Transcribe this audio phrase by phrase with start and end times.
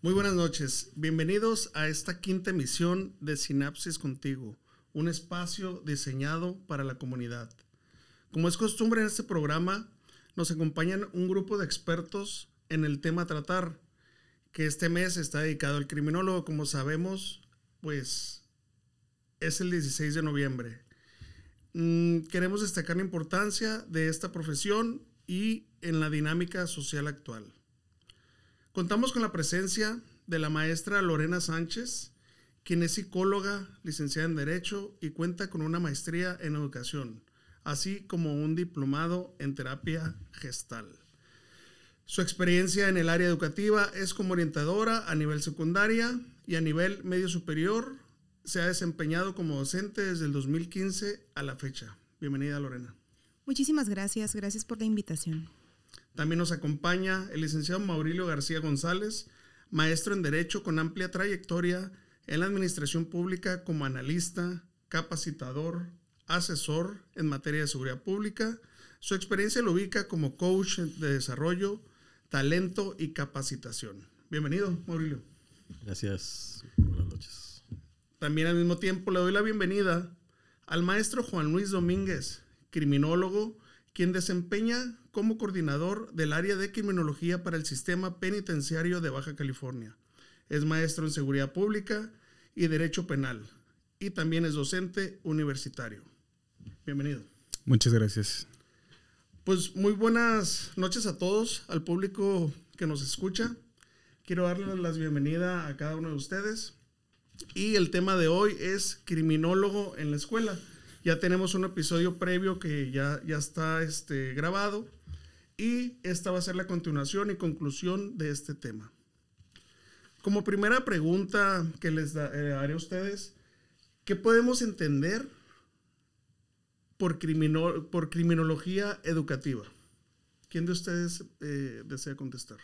[0.00, 0.92] Muy buenas noches.
[0.94, 4.56] Bienvenidos a esta quinta emisión de Sinapsis Contigo,
[4.92, 7.50] un espacio diseñado para la comunidad.
[8.30, 9.90] Como es costumbre en este programa,
[10.36, 13.80] nos acompañan un grupo de expertos en el tema a tratar,
[14.52, 17.42] que este mes está dedicado al criminólogo, como sabemos,
[17.80, 18.44] pues
[19.40, 20.78] es el 16 de noviembre.
[21.72, 27.52] Mm, queremos destacar la importancia de esta profesión y en la dinámica social actual.
[28.72, 32.12] Contamos con la presencia de la maestra Lorena Sánchez,
[32.64, 37.22] quien es psicóloga, licenciada en Derecho y cuenta con una maestría en Educación,
[37.64, 40.86] así como un diplomado en terapia gestal.
[42.04, 47.04] Su experiencia en el área educativa es como orientadora a nivel secundaria y a nivel
[47.04, 47.96] medio superior.
[48.44, 51.98] Se ha desempeñado como docente desde el 2015 a la fecha.
[52.20, 52.94] Bienvenida, Lorena.
[53.44, 55.50] Muchísimas gracias, gracias por la invitación.
[56.18, 59.28] También nos acompaña el licenciado Maurilio García González,
[59.70, 61.92] maestro en Derecho con amplia trayectoria
[62.26, 65.86] en la administración pública como analista, capacitador,
[66.26, 68.58] asesor en materia de seguridad pública.
[68.98, 71.80] Su experiencia lo ubica como coach de desarrollo,
[72.30, 74.08] talento y capacitación.
[74.28, 75.22] Bienvenido, Maurilio.
[75.84, 76.64] Gracias.
[76.78, 77.62] Buenas noches.
[78.18, 80.12] También al mismo tiempo le doy la bienvenida
[80.66, 83.56] al maestro Juan Luis Domínguez, criminólogo,
[83.92, 89.96] quien desempeña como coordinador del área de criminología para el sistema penitenciario de Baja California.
[90.48, 92.12] Es maestro en seguridad pública
[92.54, 93.50] y derecho penal
[93.98, 96.04] y también es docente universitario.
[96.86, 97.24] Bienvenido.
[97.64, 98.46] Muchas gracias.
[99.42, 103.56] Pues muy buenas noches a todos, al público que nos escucha.
[104.24, 106.74] Quiero darles la bienvenida a cada uno de ustedes.
[107.56, 110.56] Y el tema de hoy es criminólogo en la escuela.
[111.02, 114.86] Ya tenemos un episodio previo que ya, ya está este, grabado
[115.58, 118.92] y esta va a ser la continuación y conclusión de este tema.
[120.22, 123.34] Como primera pregunta que les eh, haré a ustedes,
[124.04, 125.28] ¿qué podemos entender
[126.96, 127.18] por,
[127.90, 129.64] por criminología educativa?
[130.48, 132.58] ¿Quién de ustedes eh, desea contestar?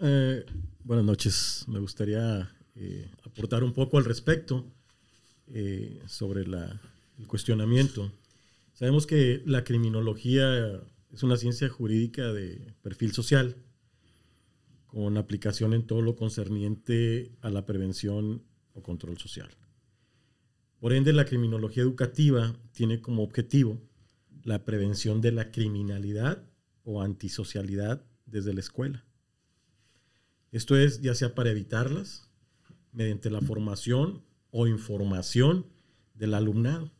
[0.00, 0.44] Eh,
[0.84, 1.64] buenas noches.
[1.68, 2.50] Me gustaría
[3.24, 4.66] aportar un poco al respecto
[6.06, 8.10] sobre el cuestionamiento.
[8.72, 10.80] Sabemos que la criminología
[11.12, 13.56] es una ciencia jurídica de perfil social,
[14.86, 18.42] con aplicación en todo lo concerniente a la prevención
[18.74, 19.50] o control social.
[20.80, 23.80] Por ende, la criminología educativa tiene como objetivo
[24.42, 26.42] la prevención de la criminalidad
[26.84, 29.04] o antisocialidad desde la escuela.
[30.50, 32.28] Esto es ya sea para evitarlas
[32.92, 35.66] mediante la formación o información
[36.14, 36.90] del alumnado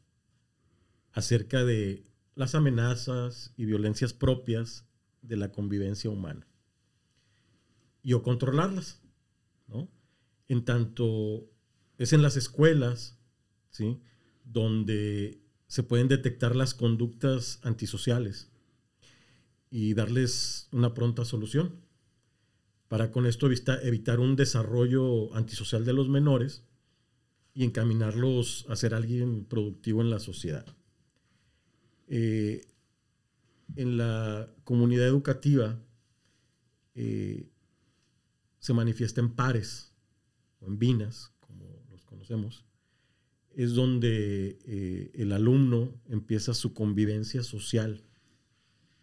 [1.12, 4.86] acerca de las amenazas y violencias propias
[5.22, 6.46] de la convivencia humana
[8.02, 9.00] y o controlarlas,
[9.68, 9.88] ¿no?
[10.48, 11.48] En tanto
[11.98, 13.18] es en las escuelas,
[13.70, 14.00] ¿sí?
[14.44, 18.50] Donde se pueden detectar las conductas antisociales
[19.70, 21.80] y darles una pronta solución
[22.88, 26.66] para con esto evitar un desarrollo antisocial de los menores
[27.54, 30.66] y encaminarlos a ser alguien productivo en la sociedad.
[32.14, 32.60] Eh,
[33.74, 35.82] en la comunidad educativa
[36.94, 37.48] eh,
[38.58, 39.94] se manifiesta en pares
[40.60, 42.66] o en binas, como los conocemos,
[43.54, 48.04] es donde eh, el alumno empieza su convivencia social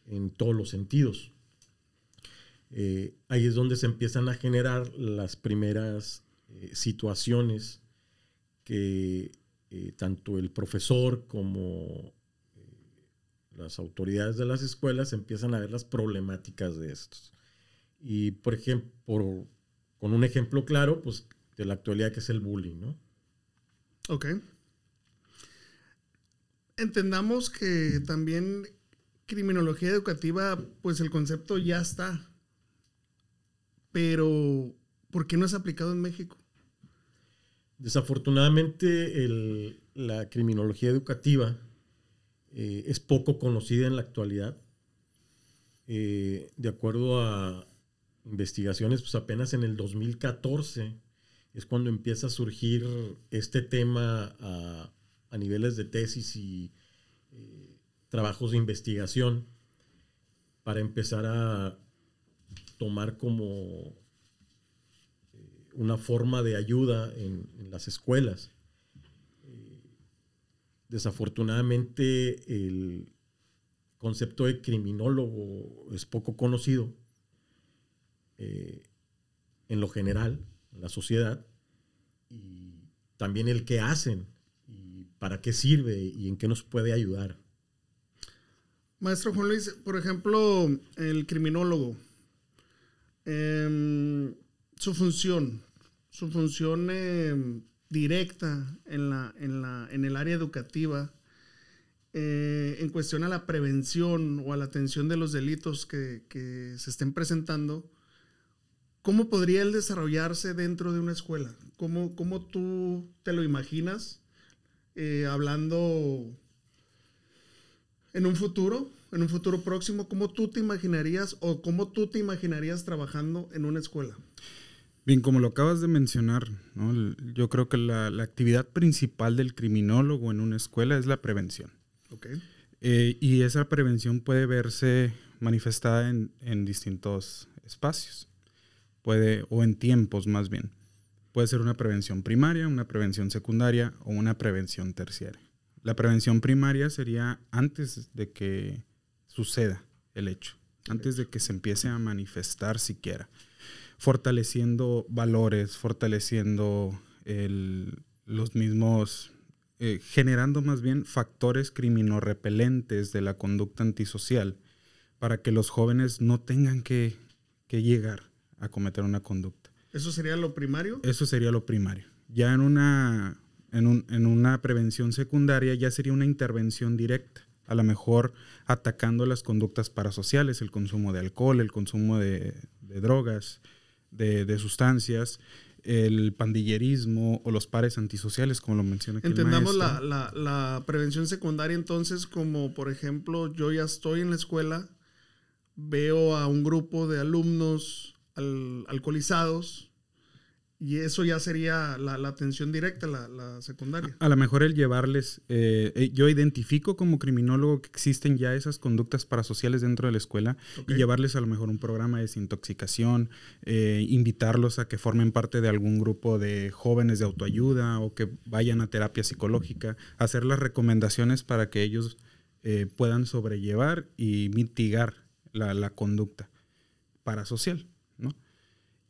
[0.06, 1.32] en todos los sentidos.
[3.28, 6.26] ahí es donde se empiezan a generar las primeras
[6.74, 7.82] situaciones
[8.64, 9.32] que
[9.98, 12.14] tanto el profesor como
[13.60, 17.34] las autoridades de las escuelas empiezan a ver las problemáticas de estos.
[18.00, 19.48] Y, por ejemplo,
[20.00, 21.26] con un ejemplo claro, pues
[21.58, 22.98] de la actualidad que es el bullying, ¿no?
[24.08, 24.28] Ok.
[26.78, 28.68] Entendamos que también
[29.26, 32.32] criminología educativa, pues el concepto ya está.
[33.92, 34.74] Pero,
[35.12, 36.38] ¿por qué no es aplicado en México?
[37.78, 41.58] Desafortunadamente, la criminología educativa
[42.52, 44.58] eh, es poco conocida en la actualidad.
[45.88, 47.68] Eh, de acuerdo a
[48.26, 50.94] investigaciones, pues apenas en el 2014
[51.54, 52.86] es cuando empieza a surgir
[53.32, 54.92] este tema a,
[55.38, 56.72] niveles de tesis y
[57.32, 57.78] eh,
[58.10, 59.48] trabajos de investigación
[60.64, 61.80] para empezar a
[62.78, 63.96] tomar como
[65.74, 68.52] una forma de ayuda en las escuelas
[70.90, 73.14] desafortunadamente el
[73.98, 76.94] concepto de criminólogo es poco conocido.
[78.38, 78.84] Eh,
[79.70, 80.40] en lo general,
[80.74, 81.46] en la sociedad,
[82.30, 82.74] y
[83.18, 84.26] también el qué hacen,
[84.68, 87.38] y para qué sirve y en qué nos puede ayudar.
[89.00, 91.96] Maestro Juan Luis, por ejemplo, el criminólogo,
[93.26, 94.36] em,
[94.76, 95.62] su función,
[96.10, 101.12] su función em, directa en, la, en, la, en el área educativa,
[102.14, 106.76] eh, en cuestión a la prevención o a la atención de los delitos que, que,
[106.78, 107.92] se estén presentando,
[109.02, 111.56] ¿cómo podría él desarrollarse dentro de una escuela?
[111.78, 114.22] ¿Cómo, cómo tú te lo imaginas
[114.96, 116.36] eh, hablando
[118.14, 122.20] en un futuro, en un futuro próximo, ¿cómo tú te imaginarías o cómo tú te
[122.20, 124.18] imaginarías trabajando en una escuela?
[125.06, 127.16] Bien, como lo acabas de mencionar, ¿no?
[127.34, 131.72] yo creo que la, la, actividad principal del criminólogo en una escuela es la prevención.
[132.12, 132.42] Okay.
[132.82, 138.30] Eh, y esa prevención puede verse manifestada en, en, distintos espacios,
[139.02, 140.72] puede, o en tiempos más bien.
[141.32, 145.42] Puede ser una prevención primaria, una prevención secundaria o una prevención terciaria.
[145.84, 148.84] La prevención primaria sería antes de que
[149.28, 150.58] suceda el hecho,
[150.90, 153.30] antes de que se empiece a manifestar siquiera,
[154.00, 159.34] fortaleciendo valores, fortaleciendo el, los mismos,
[159.78, 164.58] eh, generando más bien factores criminorepelentes de la conducta antisocial
[165.20, 167.18] para que los jóvenes no tengan que,
[167.68, 169.70] que llegar a cometer una conducta.
[169.92, 171.02] ¿Eso sería lo primario?
[171.04, 172.08] Eso sería lo primario.
[172.30, 173.38] Ya en una
[173.74, 178.34] en, un, en, una prevención secundaria ya sería una intervención directa, a lo mejor
[178.66, 183.62] atacando las conductas parasociales, el consumo de alcohol, el consumo de, de drogas,
[184.12, 185.40] de, de, sustancias,
[185.84, 190.84] el pandillerismo o los pares antisociales, como lo menciona aquí Entendamos el la, la, la,
[190.86, 194.90] prevención secundaria entonces como, por ejemplo, yo ya estoy en la escuela,
[195.76, 199.89] veo a un grupo de alumnos al, alcoholizados,
[200.82, 204.16] y eso ya sería la, la atención directa, la, la, secundaria.
[204.20, 208.80] A, a lo mejor el llevarles, eh, yo identifico como criminólogo que existen ya esas
[208.80, 210.96] conductas parasociales dentro de la escuela okay.
[210.96, 213.30] y llevarles a lo mejor un programa de desintoxicación,
[213.64, 218.30] eh, invitarlos a que formen parte de algún grupo de jóvenes de autoayuda o que
[218.46, 222.18] vayan a terapia psicológica, hacer las recomendaciones para que ellos
[222.64, 226.50] eh, puedan sobrellevar y mitigar la, la conducta
[227.24, 227.86] parasocial.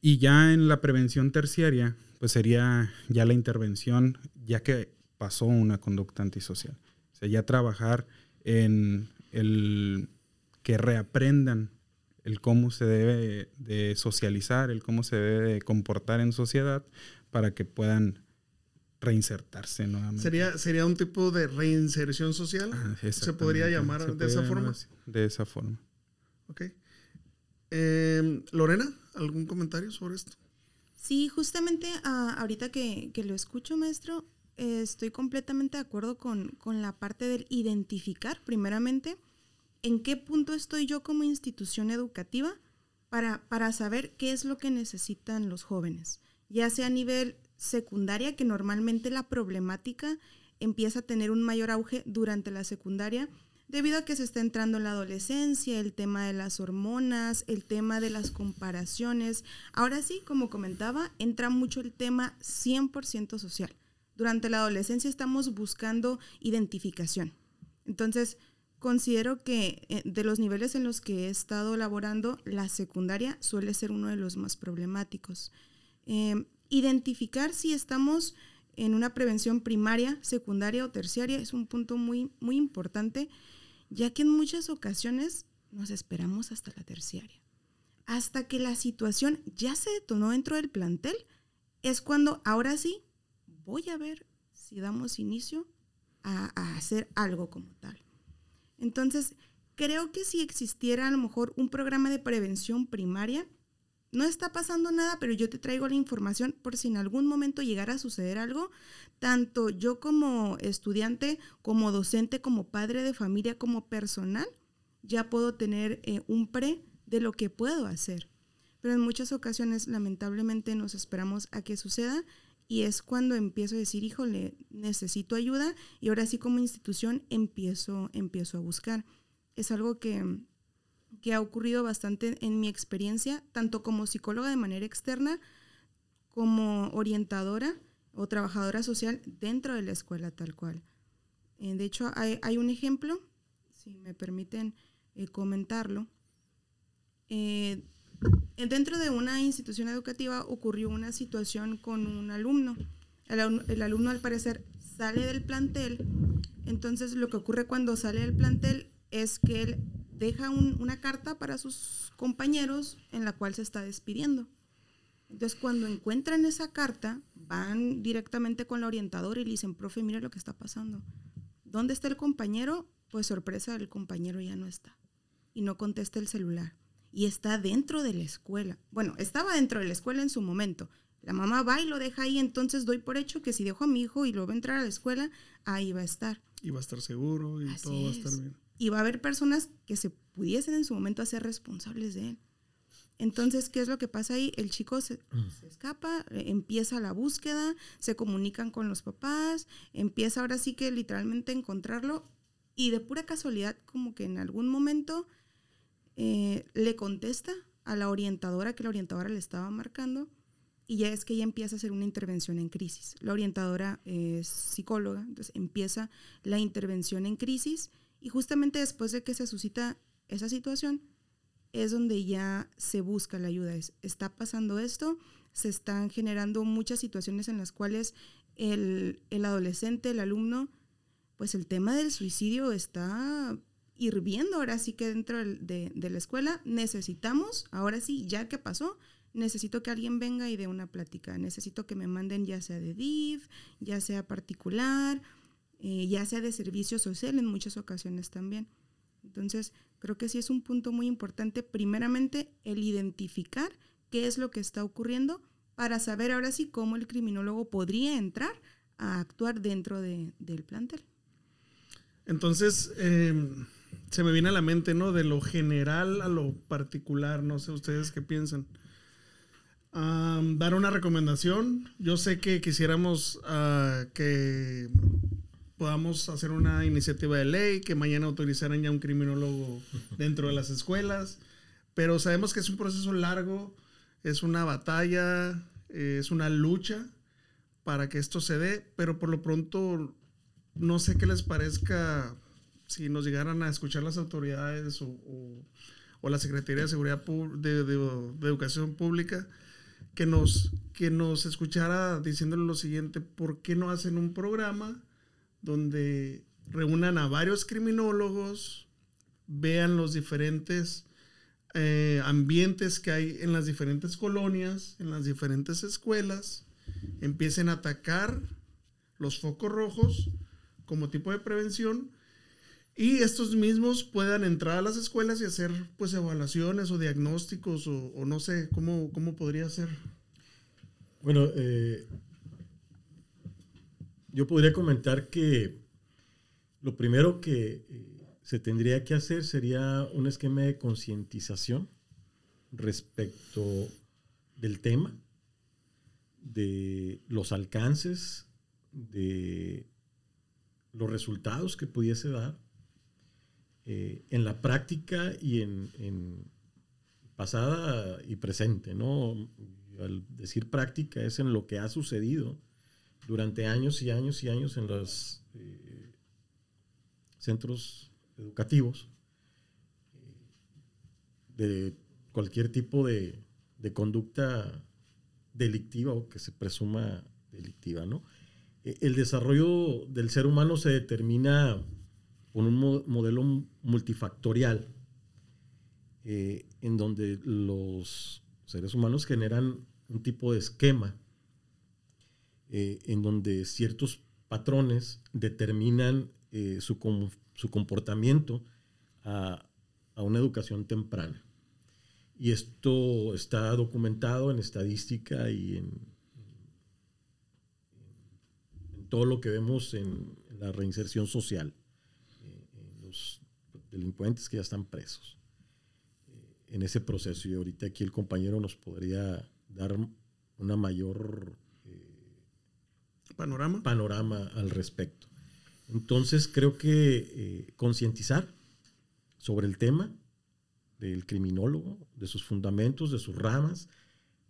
[0.01, 5.80] Y ya en la prevención terciaria, pues sería ya la intervención, ya que pasó una
[5.80, 6.78] conducta antisocial.
[7.13, 8.07] O sea, ya trabajar
[8.44, 10.10] en el
[10.63, 11.72] que reaprendan
[12.24, 16.86] el cómo se debe de socializar, el cómo se debe de comportar en sociedad
[17.31, 18.19] para que puedan
[19.02, 20.24] reinsertarse nuevamente.
[20.24, 22.72] ¿Sería, sería un tipo de reinserción social?
[22.74, 24.74] Ah, ¿Se podría llamar Se de esa forma?
[25.06, 25.80] De esa forma.
[26.48, 26.63] Ok.
[27.71, 30.31] Eh, Lorena, ¿algún comentario sobre esto?
[30.95, 34.25] Sí, justamente uh, ahorita que, que, lo escucho, maestro,
[34.57, 39.18] estoy completamente de acuerdo con, con, la parte del identificar, primeramente,
[39.81, 42.54] en qué punto estoy yo como institución educativa
[43.10, 46.19] para, para saber qué es lo que necesitan los jóvenes,
[46.50, 50.18] ya sea a nivel secundaria, que normalmente la problemática
[50.60, 53.30] empieza a tener un mayor auge durante la secundaria,
[53.69, 57.63] debido a que se está entrando en la adolescencia, el tema de las hormonas, el
[57.63, 59.45] tema de las comparaciones.
[59.74, 63.73] Ahora sí, como comentaba, entra mucho el tema 100% social.
[64.16, 67.31] Durante la adolescencia estamos buscando identificación.
[67.85, 68.38] Entonces,
[68.80, 73.73] considero que eh, de los niveles en los que he estado laborando, la secundaria suele
[73.76, 75.52] ser uno de los más problemáticos.
[76.07, 78.35] Eh, identificar si estamos
[78.76, 83.30] en una prevención primaria, secundaria o terciaria es un punto muy, muy importante
[83.90, 87.42] ya que en muchas ocasiones nos esperamos hasta la terciaria.
[88.06, 91.16] Hasta que la situación ya se detonó dentro del plantel,
[91.84, 93.04] es cuando ahora sí
[93.66, 95.68] voy a ver si damos inicio
[96.24, 97.98] a, hacer algo como tal.
[98.78, 99.36] Entonces,
[99.76, 103.48] creo que si existiera a lo mejor un programa de prevención primaria,
[104.11, 107.61] no está pasando nada, pero yo te traigo la información por si en algún momento
[107.61, 108.71] llegara a suceder algo,
[109.19, 114.47] tanto yo como estudiante, como docente, como padre de familia, como personal,
[115.04, 118.30] ya puedo tener eh, un pre de lo que puedo hacer.
[118.81, 122.23] Pero en muchas ocasiones, lamentablemente, nos esperamos a que suceda
[122.68, 128.09] y es cuando empiezo a decir, híjole, necesito ayuda y ahora sí como institución empiezo,
[128.13, 129.06] empiezo a buscar.
[129.56, 130.23] Es algo que
[131.21, 135.39] que ha ocurrido bastante en mi experiencia, tanto como psicóloga de manera externa,
[136.30, 137.75] como orientadora
[138.13, 140.83] o trabajadora social dentro de la escuela tal cual.
[141.57, 143.21] Eh, de hecho, hay, un ejemplo,
[143.73, 144.73] si me permiten
[145.16, 146.07] eh, comentarlo.
[147.28, 147.83] Eh,
[148.57, 152.75] Dentro de una institución educativa ocurrió una situación con un alumno.
[153.28, 154.66] El, el, alumno al parecer
[154.97, 156.06] sale del plantel,
[156.66, 159.78] entonces lo que ocurre cuando sale del plantel es que él
[160.19, 164.47] deja un, una carta para sus compañeros en la cual se está despidiendo.
[165.30, 170.19] Entonces cuando encuentran esa carta, van directamente con la orientadora y le dicen, profe, mira
[170.19, 171.02] lo que está pasando.
[171.64, 172.92] ¿Dónde está el compañero?
[173.09, 174.97] Pues sorpresa, el compañero ya no está.
[175.54, 176.76] Y no contesta el celular.
[177.11, 178.78] Y está dentro de la escuela.
[178.92, 180.90] Bueno, estaba dentro de la escuela en su momento.
[181.21, 183.88] La mamá va y lo deja ahí, entonces doy por hecho que si dejo a
[183.88, 185.30] mi hijo y lo va a entrar a la escuela,
[185.66, 186.42] ahí va a estar.
[186.61, 188.57] Y va a estar seguro y todo va a estar bien.
[188.80, 192.40] Y va a haber personas que se pudiesen en su momento hacer responsables de él.
[193.19, 194.52] Entonces, ¿qué es lo que pasa ahí?
[194.56, 195.19] El chico se,
[195.59, 200.90] se, escapa, eh, empieza la búsqueda, se comunican con los papás, empieza ahora sí que
[200.90, 202.26] literalmente a encontrarlo
[202.78, 205.28] y de pura casualidad, como que en algún momento
[206.16, 207.52] eh, le contesta
[207.83, 210.30] a la orientadora que la orientadora le estaba marcando
[210.88, 213.16] y ya es que ella empieza a hacer una intervención en crisis.
[213.19, 216.09] La orientadora es psicóloga, entonces empieza
[216.44, 219.97] la intervención en crisis y justamente después de que se suscita
[220.28, 221.02] esa situación,
[221.73, 223.76] es donde ya se busca la ayuda.
[223.76, 225.18] Es, está pasando esto,
[225.52, 228.14] se están generando muchas situaciones en las cuales
[228.56, 230.69] el, el adolescente, el alumno,
[231.38, 233.57] pues el tema del suicidio está
[233.97, 236.61] hirviendo ahora sí que dentro de, de, la escuela.
[236.66, 238.97] Necesitamos, ahora sí, ya que pasó,
[239.33, 241.38] necesito que alguien venga y dé una plática.
[241.38, 243.42] Necesito que me manden ya sea de DIV,
[243.80, 245.21] ya sea particular,
[245.80, 248.68] eh, ya sea de servicio social en muchas ocasiones también.
[249.24, 253.71] Entonces, creo que sí es un punto muy importante, primeramente, el identificar
[254.09, 255.42] qué es lo que está ocurriendo
[255.76, 258.52] para saber ahora sí cómo el criminólogo podría entrar
[258.98, 261.02] a actuar dentro de, del plantel.
[262.26, 263.33] Entonces, eh,
[264.12, 265.12] se me viene a la mente, ¿no?
[265.12, 268.68] De lo general a lo particular, no sé ustedes qué piensan.
[269.94, 271.90] Um, dar una recomendación.
[271.98, 274.90] Yo sé que quisiéramos uh, que
[275.80, 279.81] podamos hacer una iniciativa de ley, que mañana autorizaran ya un criminólogo
[280.18, 281.40] dentro de las escuelas,
[281.94, 283.74] pero sabemos que es un proceso largo,
[284.24, 287.07] es una batalla, es una lucha
[287.86, 290.14] para que esto se dé, pero por lo pronto
[290.76, 292.36] no sé qué les parezca
[292.86, 295.66] si nos llegaran a escuchar las autoridades o, o,
[296.19, 299.48] o la Secretaría de Seguridad de, de, de, Educación Pública,
[300.14, 305.02] que nos, que nos escuchara diciéndole lo siguiente, ¿por qué no hacen un programa?
[305.61, 308.87] Donde reúnan a varios criminólogos,
[309.47, 311.06] vean los diferentes
[311.73, 316.66] eh, ambientes que hay en las diferentes colonias, en las diferentes escuelas,
[317.21, 318.42] empiecen a atacar
[319.18, 320.30] los focos rojos
[320.85, 322.11] como tipo de prevención
[322.95, 328.25] y estos mismos puedan entrar a las escuelas y hacer pues evaluaciones o diagnósticos o,
[328.25, 329.89] no sé cómo, cómo podría ser.
[331.21, 332.07] Bueno, eh,
[334.31, 335.80] yo podría comentar que
[336.81, 341.90] lo primero que eh, se tendría que hacer sería un esquema de concientización
[342.71, 343.88] respecto
[344.56, 345.16] del tema,
[346.42, 348.48] de los alcances,
[348.92, 349.88] de
[350.94, 352.59] los resultados que pudiese dar
[353.86, 356.52] eh, en la práctica y en, en,
[357.36, 359.50] pasada y presente, ¿no?
[360.00, 362.59] Al decir práctica es en lo que ha sucedido
[363.30, 366.16] durante años y años y años en los eh,
[367.38, 369.07] centros educativos
[370.16, 370.48] eh,
[371.56, 371.95] de
[372.31, 373.45] cualquier tipo de,
[373.94, 374.83] conducta
[375.54, 378.07] delictiva o que se presuma delictiva.
[378.07, 378.24] ¿no?
[378.83, 381.80] Eh, el desarrollo del ser humano se determina
[382.52, 383.44] por un mo modelo
[383.83, 384.88] multifactorial
[386.24, 391.16] eh, en donde los seres humanos generan un tipo de esquema
[392.69, 398.64] eh, en donde ciertos patrones determinan eh, su, com su, comportamiento
[399.23, 399.69] a,
[400.16, 401.44] a, una educación temprana.
[402.38, 406.07] Y esto está documentado en estadística y en,
[408.95, 411.73] en todo lo que vemos en, en la reinserción social,
[412.42, 413.42] eh, en los
[413.92, 415.38] delincuentes que ya están presos
[416.28, 417.47] eh, en ese proceso.
[417.47, 419.95] Y ahorita aquí el compañero nos podría dar
[420.57, 421.57] una mayor
[423.40, 423.81] panorama.
[423.81, 425.28] panorama al respecto.
[425.88, 428.54] Entonces creo que eh, concientizar
[429.38, 430.14] sobre el tema
[431.00, 433.88] del criminólogo, de sus fundamentos, de sus ramas,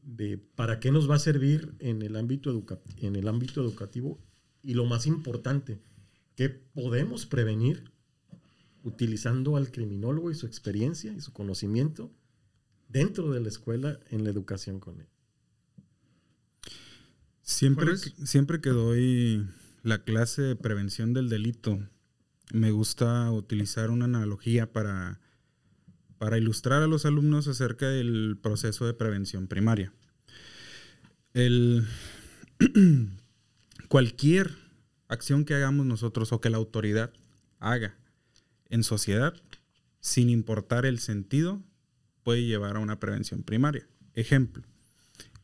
[0.02, 4.20] de para qué nos va a servir en el ámbito, educa en el ámbito educativo
[4.64, 5.80] y lo más importante,
[6.36, 7.92] qué podemos prevenir
[8.84, 12.12] utilizando al criminólogo y su experiencia y su conocimiento
[12.88, 15.08] dentro de la escuela en la educación con él.
[17.42, 19.48] Siempre, siempre que doy
[19.84, 21.80] la clase de prevención del delito,
[22.52, 25.20] me gusta utilizar una analogía para,
[26.18, 29.94] para ilustrar a los alumnos acerca del proceso de prevención primaria.
[31.34, 31.86] El,
[33.88, 34.56] cualquier
[35.08, 37.12] acción que hagamos nosotros o que la autoridad
[37.60, 37.96] haga
[38.70, 39.34] en sociedad,
[40.00, 41.62] sin importar el sentido,
[42.24, 43.88] puede llevar a una prevención primaria.
[44.14, 44.64] Ejemplo,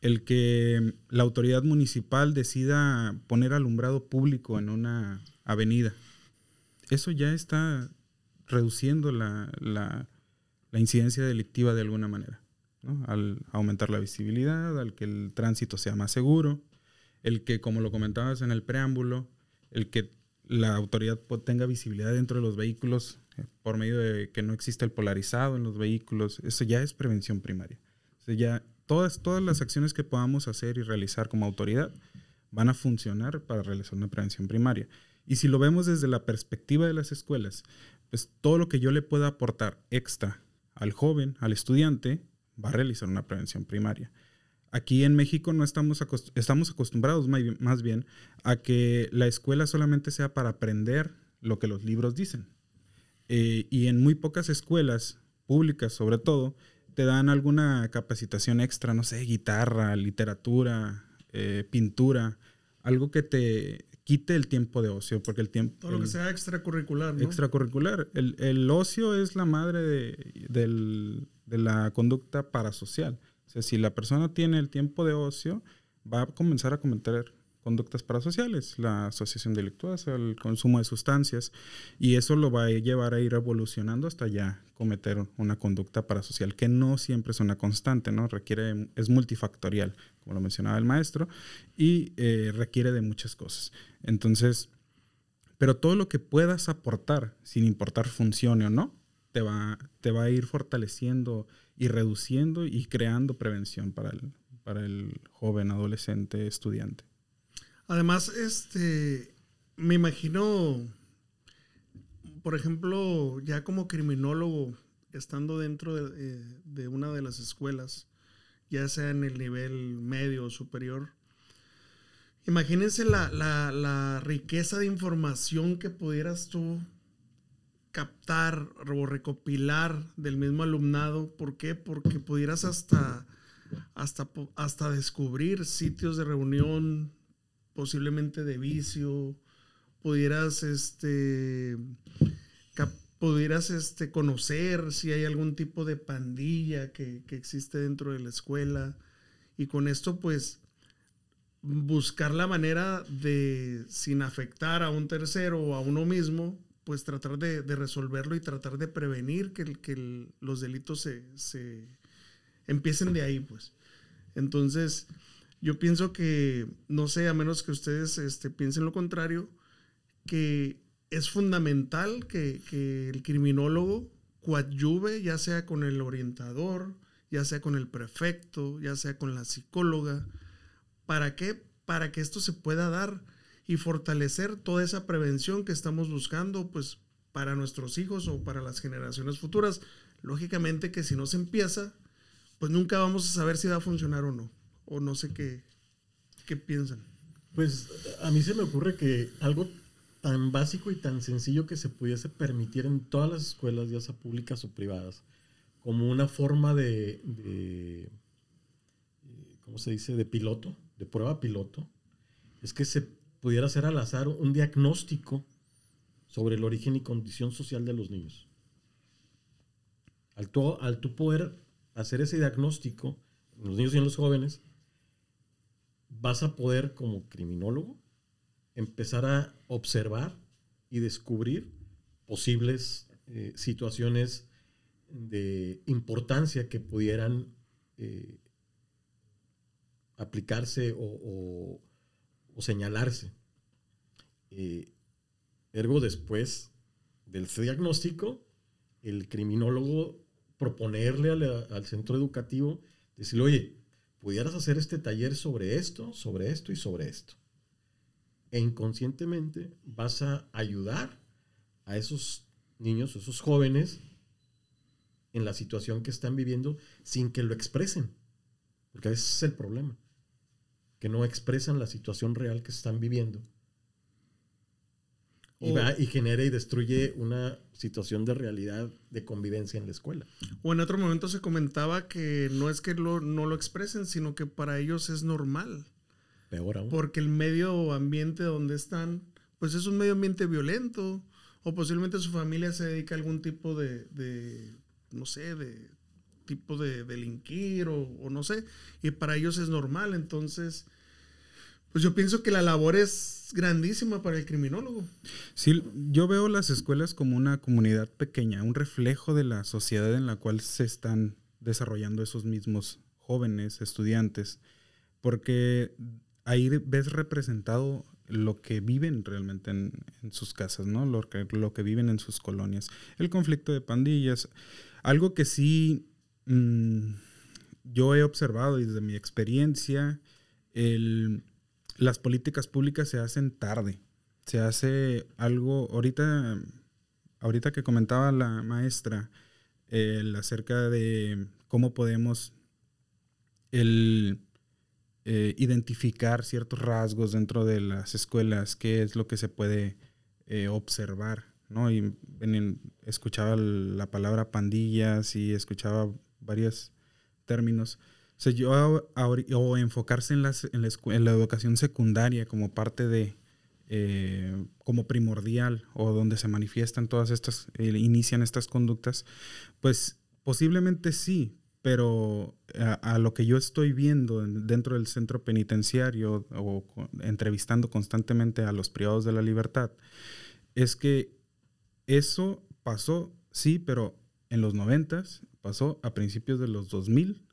[0.00, 5.94] el que la autoridad municipal decida poner alumbrado público en una avenida,
[6.90, 7.90] eso ya está
[8.46, 10.08] reduciendo la,
[10.72, 12.42] incidencia delictiva de alguna manera,
[13.06, 16.62] al aumentar la visibilidad, al que el tránsito sea más seguro,
[17.22, 19.28] el que, como lo comentabas en el preámbulo,
[19.70, 24.42] el que la autoridad tenga visibilidad dentro de los vehículos eh, por medio de que
[24.42, 27.78] no exista el polarizado en los vehículos, eso ya es prevención primaria.
[28.28, 31.92] O ya todas, todas las acciones que podamos hacer y realizar como autoridad
[32.50, 34.88] van a funcionar para realizar una prevención primaria.
[35.26, 37.64] Y si lo vemos desde la perspectiva de las escuelas,
[38.10, 40.42] pues todo lo que yo le pueda aportar extra
[40.74, 42.22] al joven, al estudiante,
[42.62, 44.10] va a realizar una prevención primaria.
[44.70, 48.06] Aquí en México no estamos, estamos acostumbrados más bien
[48.42, 52.46] a que la escuela solamente sea para aprender lo que los libros dicen.
[53.28, 56.56] Eh, y en muy pocas escuelas públicas, sobre todo,
[56.96, 62.38] te dan alguna capacitación extra, no sé, guitarra, literatura, eh, pintura,
[62.82, 65.76] algo que te quite el tiempo de ocio, porque el tiempo...
[65.80, 67.22] Todo lo que sea extracurricular, ¿no?
[67.22, 68.08] Extracurricular.
[68.14, 73.20] El, ocio es la madre de, de la conducta parasocial.
[73.46, 75.62] O sea, si la persona tiene el tiempo de ocio,
[76.10, 77.34] va a comenzar a cometer
[77.66, 81.50] conductas parasociales, la asociación delictuosa, el consumo de sustancias,
[81.98, 86.54] y eso lo va a llevar a ir evolucionando hasta ya cometer una conducta parasocial,
[86.54, 88.28] que no siempre es una constante, ¿no?
[88.28, 91.26] Requiere, es multifactorial, como lo mencionaba el maestro,
[91.76, 93.72] y eh, requiere de muchas cosas.
[94.04, 94.68] Entonces,
[95.58, 98.94] pero todo lo que puedas aportar, sin importar funcione o no,
[99.32, 104.86] te va, te va a ir fortaleciendo y reduciendo y creando prevención para el, para
[104.86, 107.05] el joven, adolescente, estudiante.
[107.88, 109.32] Además, este,
[109.76, 110.88] me imagino,
[112.42, 114.76] por ejemplo, ya como criminólogo,
[115.12, 116.42] estando dentro de,
[116.76, 118.08] eh, una de las escuelas,
[118.70, 121.10] ya sea en el nivel medio o superior,
[122.46, 126.80] imagínense la, la riqueza de información que pudieras tú
[127.96, 131.34] captar o recopilar del mismo alumnado.
[131.34, 131.74] ¿Por qué?
[131.74, 133.26] Porque pudieras hasta,
[133.94, 137.10] hasta, hasta descubrir sitios de reunión
[137.76, 139.36] posiblemente de vicio,
[140.02, 141.76] pudieras este
[143.18, 148.28] pudieras este, conocer si hay algún tipo de pandilla que, que, existe dentro de la
[148.28, 148.96] escuela.
[149.56, 150.60] Y con esto pues
[151.62, 157.38] buscar la manera de sin afectar a un tercero o a uno mismo pues tratar
[157.38, 161.88] de, resolverlo y tratar de prevenir que, que los delitos se, se
[162.66, 163.72] empiecen de ahí pues.
[164.36, 165.08] Entonces
[165.60, 169.48] yo pienso que, no sé, a menos que ustedes este, piensen lo contrario,
[170.26, 172.62] que es fundamental que,
[173.10, 176.94] el criminólogo coadyuve, ya sea con el orientador,
[177.30, 180.26] ya sea con el prefecto, ya sea con la psicóloga.
[181.06, 181.60] ¿Para qué?
[181.84, 183.24] Para que esto se pueda dar
[183.66, 186.98] y fortalecer toda esa prevención que estamos buscando, pues
[187.32, 189.80] para nuestros hijos o para las generaciones futuras.
[190.22, 191.94] Lógicamente que si no se empieza,
[192.58, 194.55] pues nunca vamos a saber si va a funcionar o no
[194.86, 195.62] o no sé qué,
[196.46, 197.04] qué piensan.
[197.54, 197.88] Pues
[198.22, 199.68] a mí se me ocurre que algo
[200.20, 204.14] tan básico y tan sencillo que se pudiese permitir en todas las escuelas, ya sea
[204.14, 205.22] públicas o privadas,
[205.80, 208.10] como una forma de, de
[209.60, 211.88] ¿cómo se dice?, de piloto, de prueba piloto,
[212.62, 213.02] es que se
[213.40, 215.44] pudiera hacer al azar un diagnóstico
[216.26, 218.48] sobre el origen y condición social de los niños.
[220.34, 221.58] Al tú, al tú poder
[221.94, 223.16] hacer ese diagnóstico
[223.62, 224.60] los niños y en los jóvenes,
[226.20, 227.98] vas a poder como criminólogo
[228.74, 230.38] empezar a observar
[230.90, 231.72] y descubrir
[232.26, 234.48] posibles eh, situaciones
[235.08, 237.54] de importancia que pudieran
[237.98, 238.38] eh,
[240.16, 241.80] aplicarse o,
[242.58, 243.32] señalarse.
[244.50, 244.88] Eh,
[245.72, 246.72] ergo, después
[247.26, 248.46] del diagnóstico,
[249.02, 250.24] el criminólogo
[250.56, 251.30] proponerle
[251.70, 252.80] al centro educativo,
[253.16, 253.76] decirle, oye,
[254.26, 257.34] pudieras hacer este taller sobre esto, sobre esto y sobre esto.
[258.50, 261.22] E inconscientemente vas a ayudar
[261.84, 262.44] a esos
[262.80, 264.00] niños, esos jóvenes,
[265.32, 268.16] en la situación que están viviendo sin que lo expresen.
[268.90, 269.96] Porque ese es el problema.
[270.98, 273.46] Que no expresan la situación real que están viviendo.
[275.58, 280.26] Y, va, y genera y destruye una situación de realidad de convivencia en la escuela.
[280.62, 284.34] O en otro momento se comentaba que no es que lo, no lo expresen, sino
[284.34, 285.86] que para ellos es normal.
[286.50, 286.90] Peor aún.
[286.90, 289.22] Porque el medio ambiente donde están,
[289.58, 291.22] pues es un medio ambiente violento.
[291.62, 294.76] O posiblemente su familia se dedica a algún tipo de, de
[295.10, 295.90] no sé, de
[296.44, 298.64] tipo de delinquir o, o no sé.
[299.02, 300.14] Y para ellos es normal.
[300.14, 300.86] Entonces,
[301.96, 305.02] pues yo pienso que la labor es grandísima para el criminólogo.
[305.54, 310.26] Sí, yo veo las escuelas como una comunidad pequeña, un reflejo de la sociedad en
[310.26, 314.58] la cual se están desarrollando esos mismos jóvenes, estudiantes,
[315.22, 315.96] porque
[316.44, 319.92] ahí ves representado lo que viven realmente en,
[320.32, 321.06] sus casas, ¿no?
[321.06, 322.90] Lo que, lo que viven en sus colonias.
[323.16, 324.50] El conflicto de pandillas.
[325.02, 326.10] Algo que sí
[326.44, 327.14] mmm,
[327.84, 330.20] yo he observado desde mi experiencia,
[330.74, 331.42] el,
[331.96, 333.98] las políticas públicas se hacen tarde.
[334.46, 336.60] Se hace algo, ahorita,
[337.40, 339.30] ahorita que comentaba la maestra,
[340.36, 342.52] acerca de cómo podemos
[343.70, 344.40] el,
[345.28, 349.96] eh, identificar ciertos rasgos dentro de las escuelas, qué es lo que se puede
[350.46, 351.90] eh, observar, ¿no?
[351.90, 352.14] Y
[353.02, 356.92] escuchaba la palabra pandillas y escuchaba varios
[357.44, 357.98] términos.
[358.38, 358.70] O sea, yo,
[359.54, 363.34] o enfocarse en, la, educación secundaria como parte de,
[363.88, 369.24] eh, como primordial o donde se manifiestan todas estas, eh, inician estas conductas,
[369.80, 372.58] pues posiblemente sí, pero
[373.00, 376.84] a, lo que yo estoy viendo dentro del centro penitenciario o
[377.22, 379.92] entrevistando constantemente a los privados de la libertad,
[380.74, 381.36] es que
[382.08, 384.18] eso pasó, sí, pero
[384.50, 387.45] en los noventas, pasó a principios de los 2000, ¿no?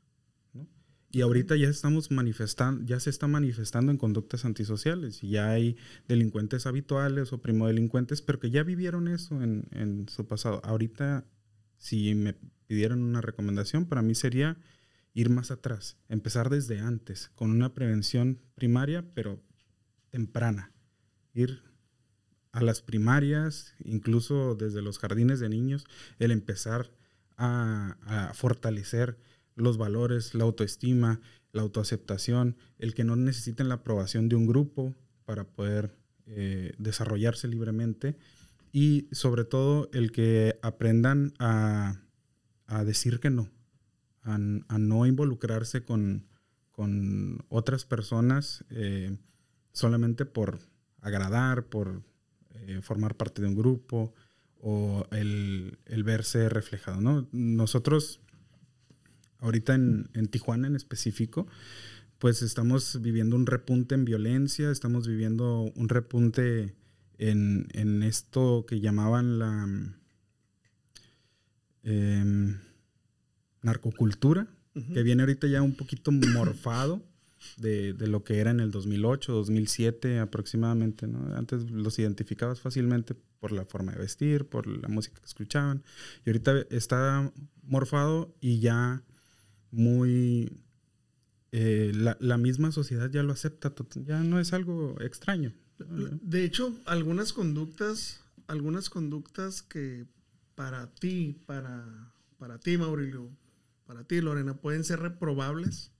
[1.14, 5.76] Y ahorita ya estamos manifestando, ya se está manifestando en conductas antisociales, y ya hay
[6.08, 10.60] delincuentes habituales o primodelincuentes, pero que ya vivieron eso en, en su pasado.
[10.64, 11.24] Ahorita,
[11.76, 12.34] si me
[12.66, 14.58] pidieran una recomendación, para mí sería
[15.12, 19.40] ir más atrás, empezar desde antes, con una prevención primaria, pero
[20.10, 20.72] temprana.
[21.32, 21.62] Ir
[22.50, 25.86] a las primarias, incluso desde los jardines de niños,
[26.18, 26.90] el empezar
[27.36, 29.18] a, a, fortalecer
[29.54, 31.20] los valores, la autoestima,
[31.52, 37.48] la autoaceptación, el que no necesiten la aprobación de un grupo para poder eh, desarrollarse
[37.48, 38.16] libremente
[38.72, 42.00] y sobre todo el que aprendan a,
[42.66, 43.50] a decir que no,
[44.22, 46.26] a, no involucrarse con,
[46.72, 49.16] con, otras personas eh,
[49.72, 50.58] solamente por
[51.00, 52.02] agradar, por
[52.50, 54.14] eh, formar parte de un grupo
[54.60, 57.00] o el, el, verse reflejado.
[57.00, 57.28] ¿no?
[57.32, 58.22] Nosotros,
[59.44, 61.46] ahorita en, en Tijuana en específico,
[62.18, 66.74] pues estamos viviendo un repunte en violencia, estamos viviendo un repunte
[67.18, 69.94] en, en esto que llamaban la
[71.82, 72.56] eh,
[73.62, 74.94] narcocultura, uh -huh.
[74.94, 77.02] que viene ahorita ya un poquito morfado
[77.58, 81.06] de, de, lo que era en el 2008, 2007 aproximadamente.
[81.06, 81.36] ¿no?
[81.36, 85.82] Antes los identificabas fácilmente por la forma de vestir, por la música que escuchaban,
[86.24, 87.30] y ahorita está
[87.62, 89.02] morfado y ya
[89.74, 90.60] muy...
[91.52, 93.72] Eh, la, la, misma sociedad ya lo acepta,
[94.04, 95.54] ya no es algo extraño.
[95.78, 100.06] De hecho, algunas conductas, algunas conductas que
[100.54, 103.30] para ti, para, para ti, Maurilio,
[103.86, 105.92] para ti, Lorena, pueden ser reprobables.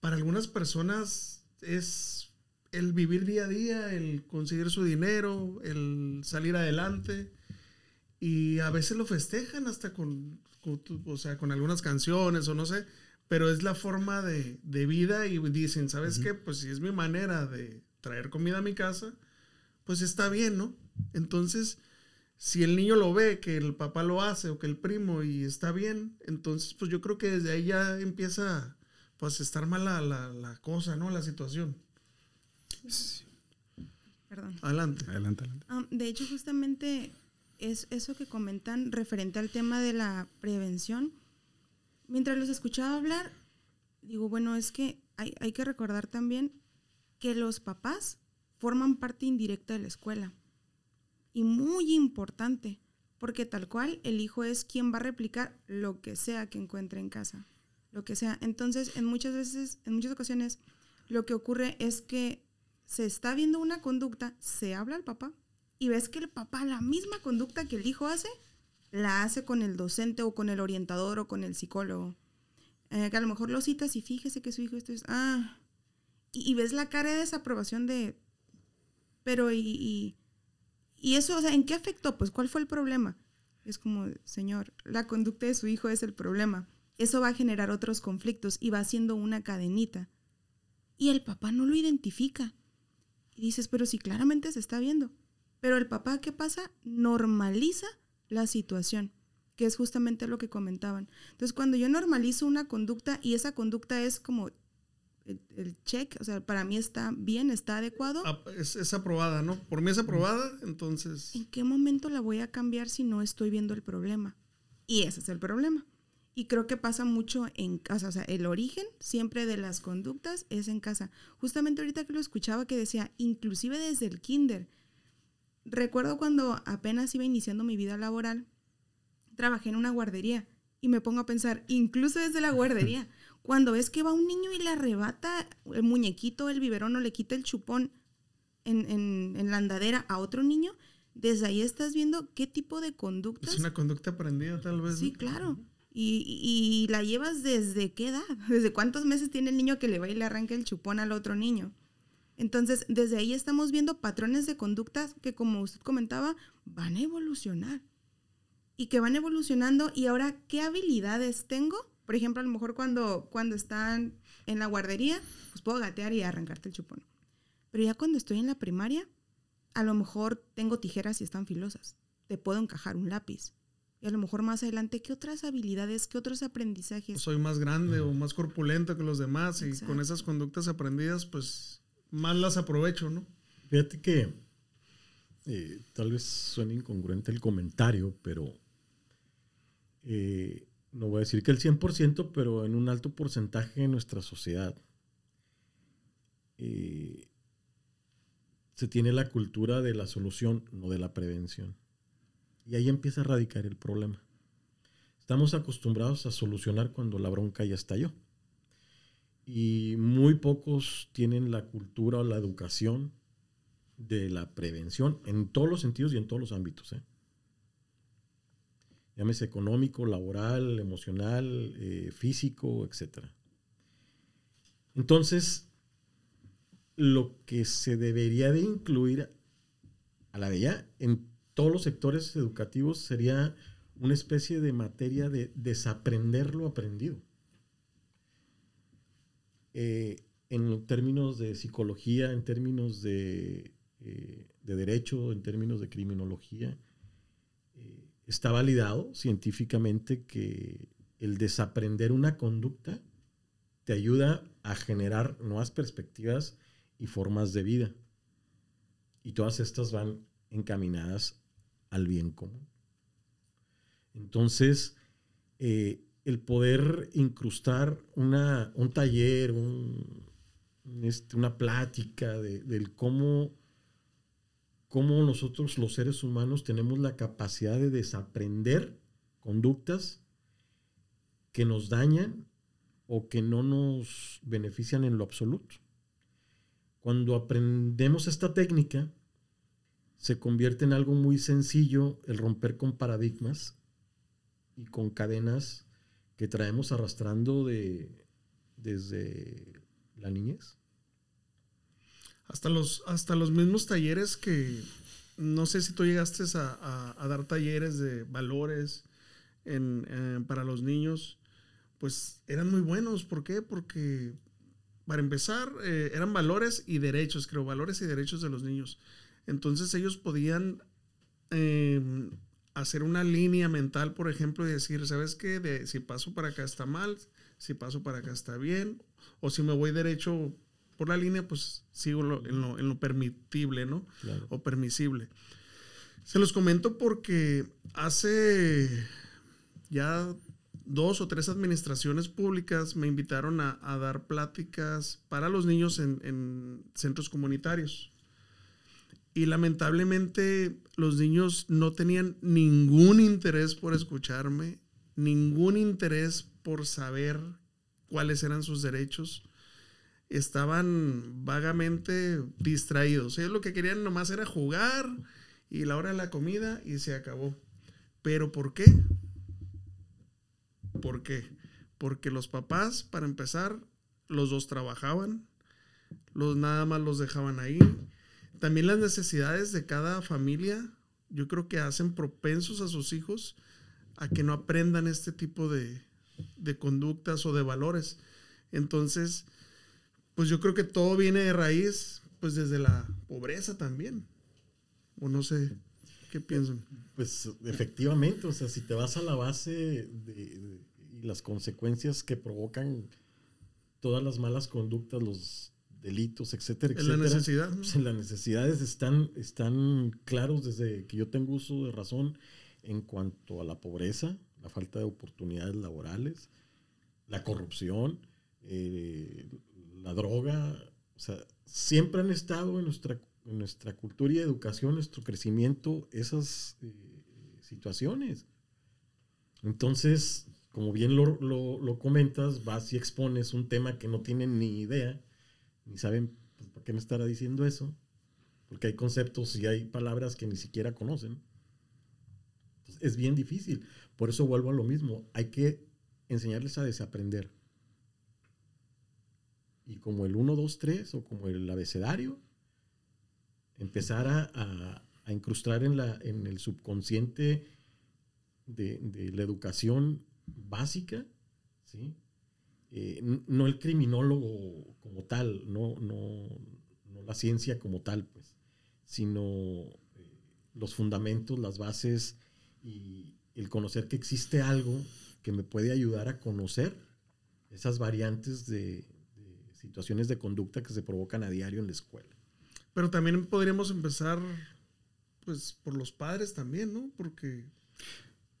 [0.00, 2.30] Para algunas personas es
[2.72, 7.32] el vivir día a día, el conseguir su dinero, el salir adelante.
[8.20, 12.86] Y a veces lo festejan hasta con, o sea, con algunas canciones o no sé,
[13.28, 16.24] pero es la forma de, de vida y dicen, ¿sabes uh -huh.
[16.24, 16.34] qué?
[16.34, 19.14] Pues si es mi manera de traer comida a mi casa,
[19.84, 20.74] pues está bien, ¿no?
[21.12, 21.78] Entonces,
[22.36, 25.44] si el niño lo ve, que el papá lo hace o que el primo y
[25.44, 28.76] está bien, entonces pues yo creo que desde ahí ya empieza
[29.18, 31.10] pues a estar mal la, la, la cosa, ¿no?
[31.10, 31.76] La situación.
[32.86, 33.24] Sí.
[34.28, 34.56] Perdón.
[34.62, 35.04] Adelante.
[35.08, 35.66] Adelante, adelante.
[35.72, 37.12] Um, de hecho, justamente
[37.58, 41.12] es eso que comentan referente al tema de la prevención.
[42.06, 43.32] Mientras los escuchaba hablar,
[44.02, 46.52] digo, bueno, es que hay, hay que recordar también
[47.18, 48.18] que los papás
[48.56, 50.32] forman parte indirecta de la escuela
[51.32, 52.80] y muy importante,
[53.18, 57.00] porque tal cual el hijo es quien va a replicar lo que sea que encuentre
[57.00, 57.46] en casa,
[57.92, 58.38] lo que sea.
[58.40, 60.60] Entonces, en muchas veces, en muchas ocasiones,
[61.08, 62.44] lo que ocurre es que
[62.86, 65.32] se está viendo una conducta, se habla al papá
[65.78, 68.28] y ves que el papá la misma conducta que el hijo hace,
[68.90, 72.16] la hace con el docente o con el orientador o con el psicólogo.
[72.90, 75.58] Eh, que a lo mejor lo citas y fíjese que su hijo esto es, ah,
[76.32, 78.18] y, ves la cara de desaprobación de,
[79.24, 80.16] pero y,
[80.96, 82.18] y, eso, o sea, ¿en qué afectó?
[82.18, 83.16] Pues, ¿cuál fue el problema?
[83.64, 86.68] Es como, señor, la conducta de su hijo es el problema.
[86.96, 90.08] Eso va a generar otros conflictos y va haciendo una cadenita.
[90.96, 92.54] Y el papá no lo identifica.
[93.36, 95.10] Y dices, pero si claramente se está viendo.
[95.60, 96.70] Pero el papá, ¿qué pasa?
[96.84, 97.86] Normaliza
[98.28, 99.12] la situación,
[99.56, 101.08] que es justamente lo que comentaban.
[101.32, 104.50] Entonces, cuando yo normalizo una conducta y esa conducta es como
[105.56, 108.22] el, check, o sea, para mí está bien, está adecuado.
[108.24, 109.56] Ah, es, aprobada, ¿no?
[109.64, 111.34] Por mí es aprobada, entonces...
[111.34, 114.36] ¿En qué momento la voy a cambiar si no estoy viendo el problema?
[114.86, 115.86] Y ese es el problema.
[116.34, 120.46] Y creo que pasa mucho en casa, o sea, el origen siempre de las conductas
[120.50, 121.10] es en casa.
[121.38, 124.68] Justamente ahorita que lo escuchaba que decía, inclusive desde el kinder.
[125.70, 128.46] Recuerdo cuando apenas iba iniciando mi vida laboral,
[129.36, 130.46] trabajé en una guardería
[130.80, 133.08] y me pongo a pensar, incluso desde la guardería,
[133.42, 137.12] cuando ves que va un niño y le arrebata el muñequito, el biberón o le
[137.12, 137.92] quita el chupón
[138.64, 140.76] en, la andadera a otro niño,
[141.14, 143.50] desde ahí estás viendo qué tipo de conducta.
[143.50, 144.98] Es una conducta aprendida tal vez.
[144.98, 145.58] Sí, claro.
[146.00, 150.08] Y, la llevas desde qué edad, desde cuántos meses tiene el niño que le va
[150.08, 151.72] y le arranca el chupón al otro niño.
[152.38, 157.82] Entonces, desde ahí estamos viendo patrones de conductas que, como usted comentaba, van a evolucionar.
[158.78, 159.92] Y que van evolucionando.
[159.94, 161.76] Y ahora, ¿qué habilidades tengo
[162.08, 164.14] por ejemplo, a lo mejor cuando, cuando están
[164.46, 165.20] en la guardería,
[165.52, 167.04] pues puedo gatear y arrancarte el chupón.
[167.70, 169.06] Pero ya cuando estoy en la primaria,
[169.74, 171.96] a lo mejor tengo tijeras y están filosas.
[172.26, 173.52] Te puedo encajar un lápiz.
[174.00, 177.20] Y a lo mejor más adelante, ¿qué otras habilidades, qué otros aprendizajes?
[177.20, 181.82] Soy más grande o más corpulento que los demás y con esas conductas aprendidas, pues
[182.10, 183.26] más las aprovecho, ¿no?
[183.68, 184.32] Fíjate que
[185.46, 188.58] eh, tal vez suene incongruente el comentario, pero
[190.04, 194.22] eh, no voy a decir que el 100%, pero en un alto porcentaje de nuestra
[194.22, 194.76] sociedad
[196.58, 197.28] eh,
[198.74, 201.76] se tiene la cultura de la solución, no de la prevención.
[202.64, 204.22] Y ahí empieza a radicar el problema.
[205.18, 208.12] Estamos acostumbrados a solucionar cuando la bronca ya estalló.
[209.48, 213.12] Y muy pocos tienen la cultura o la educación
[213.96, 216.92] de la prevención en todos los sentidos y en todos los ámbitos.
[216.92, 217.02] ¿eh?
[219.18, 223.26] llámese económico, laboral, emocional, eh, físico, etc.
[224.94, 225.68] Entonces,
[226.94, 229.30] lo que se debería de incluir
[230.30, 233.56] a la de ya en todos los sectores educativos sería
[233.96, 237.20] una especie de materia de desaprender lo aprendido.
[239.80, 240.16] Eh,
[240.50, 246.76] en términos de psicología, en términos de, eh, de derecho, en términos de criminología,
[248.26, 250.88] está validado científicamente que
[251.20, 253.00] el desaprender una conducta
[253.84, 256.58] te ayuda a generar nuevas perspectivas
[256.98, 257.94] y formas de vida.
[259.22, 261.40] Y todas estas van encaminadas
[261.90, 262.66] al bien común.
[264.12, 264.96] Entonces,
[265.60, 269.54] eh, el poder incrustar una, un taller,
[271.02, 273.58] este, una plática de, del cómo
[274.88, 278.98] cómo nosotros los seres humanos tenemos la capacidad de desaprender
[279.38, 280.22] conductas
[281.52, 282.46] que nos dañan
[283.06, 285.76] o que no nos benefician en lo absoluto.
[287.00, 289.12] Cuando aprendemos esta técnica,
[290.16, 293.78] se convierte en algo muy sencillo el romper con paradigmas
[294.76, 295.86] y con cadenas
[296.38, 298.08] que traemos arrastrando de,
[298.76, 299.82] desde
[300.16, 300.78] la niñez.
[302.46, 304.80] Hasta los, hasta los mismos talleres que
[305.36, 309.04] no sé si tú llegaste a, dar talleres de valores
[310.46, 311.38] para los niños,
[311.98, 313.24] pues eran muy buenos.
[313.24, 313.60] ¿Por qué?
[313.60, 314.32] Porque
[315.06, 318.98] para empezar eh, eran valores y derechos, creo, valores y derechos de los niños.
[319.46, 320.82] Entonces ellos podían
[321.50, 322.30] em,
[322.80, 325.60] hacer una línea mental, por ejemplo, y decir, ¿sabes qué?
[325.60, 327.18] De, si paso para acá está mal,
[327.58, 329.02] si paso para acá está bien,
[329.40, 330.52] o si me voy derecho
[330.96, 334.06] por la línea, pues sigo en, lo, permitible, ¿no?
[334.48, 335.28] O permisible.
[336.24, 337.64] Se los comento porque
[337.94, 339.06] hace
[339.90, 340.34] ya
[340.84, 346.84] dos o tres administraciones públicas me invitaron a, dar pláticas para los niños en, en,
[346.94, 348.12] centros comunitarios.
[349.38, 354.80] Y lamentablemente los niños no tenían ningún interés por escucharme,
[355.14, 357.38] ningún interés por saber
[358.08, 359.48] cuáles eran sus derechos
[360.28, 363.38] estaban vagamente distraídos.
[363.38, 365.06] Ellos lo que querían nomás era jugar
[365.70, 367.54] y la hora de la comida y se acabó.
[368.22, 368.92] ¿Pero por qué?
[371.00, 371.48] ¿Por qué?
[371.96, 373.78] Porque los papás, para empezar,
[374.26, 375.46] los dos trabajaban,
[376.34, 377.78] los nada más los dejaban ahí.
[378.60, 380.92] También las necesidades de cada familia,
[381.30, 383.56] yo creo que hacen propensos a sus hijos
[384.16, 386.02] a que no aprendan este tipo de,
[386.56, 388.18] de conductas o de valores.
[388.72, 389.44] Entonces,
[390.34, 394.26] pues yo creo que todo viene de raíz, pues desde la pobreza también.
[395.20, 395.76] O no sé,
[396.30, 396.84] ¿qué piensan?
[397.14, 400.80] Pues efectivamente, o sea, si te vas a la base de,
[401.20, 403.08] y las consecuencias que provocan
[404.00, 407.14] todas las malas conductas, los delitos, etcétera, etcétera.
[407.14, 407.74] En la necesidad.
[407.74, 412.38] Pues en las necesidades están, están claros desde que yo tengo uso de razón
[412.82, 416.50] en cuanto a la pobreza, la falta de oportunidades laborales,
[417.26, 418.20] la corrupción,
[418.62, 419.60] eh,
[420.02, 420.78] la droga,
[421.16, 426.76] o sea, siempre han estado en nuestra, en nuestra cultura y educación, nuestro crecimiento, esas
[426.82, 426.92] eh,
[427.60, 428.46] situaciones.
[429.62, 434.80] Entonces, como bien lo, lo, comentas, vas y expones un tema que no tienen ni
[434.80, 435.20] idea,
[435.88, 437.96] ni saben pues, por qué me estará diciendo eso,
[438.68, 441.42] porque hay conceptos y hay palabras que ni siquiera conocen.
[443.00, 443.84] es bien difícil.
[444.16, 445.28] Por eso vuelvo a lo mismo.
[445.32, 445.86] Hay que
[446.28, 447.50] enseñarles a desaprender
[449.88, 452.38] y como el 1, 2, 3 o como el abecedario,
[453.78, 457.64] empezar a, a, incrustar en, la, en el subconsciente
[458.66, 461.26] de, de la educación básica,
[461.84, 462.14] ¿sí?
[462.90, 466.48] Eh, no el criminólogo como tal, no, no,
[467.12, 468.56] no, la ciencia como tal, pues,
[469.04, 469.40] sino
[470.16, 470.40] eh,
[470.74, 472.36] los fundamentos, las bases
[472.82, 475.02] y el conocer que existe algo
[475.42, 476.96] que me puede ayudar a conocer
[477.70, 479.04] esas variantes de,
[479.80, 482.36] situaciones de conducta que se provocan a diario en la escuela.
[482.94, 484.40] Pero también podríamos empezar,
[485.44, 487.10] pues, por los padres también, ¿no?
[487.16, 487.64] Porque,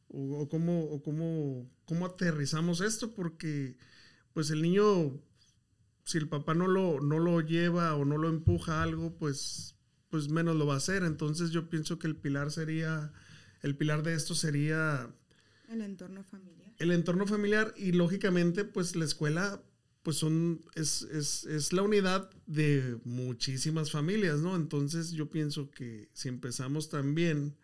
[0.08, 3.76] o, cómo, o cómo, cómo aterrizamos esto, porque,
[4.38, 5.20] pues, el niño,
[6.04, 9.74] si el papá no lo, no lo lleva o no lo empuja a algo, pues,
[10.10, 11.02] pues menos lo va a hacer.
[11.02, 13.12] Entonces yo pienso que el pilar sería,
[13.62, 15.12] el pilar de esto sería...
[15.68, 16.72] El entorno familiar.
[16.78, 19.60] El entorno familiar y lógicamente pues la escuela
[20.04, 24.54] pues son, es, es, es, la unidad de muchísimas familias, ¿no?
[24.54, 27.56] Entonces yo pienso que si empezamos también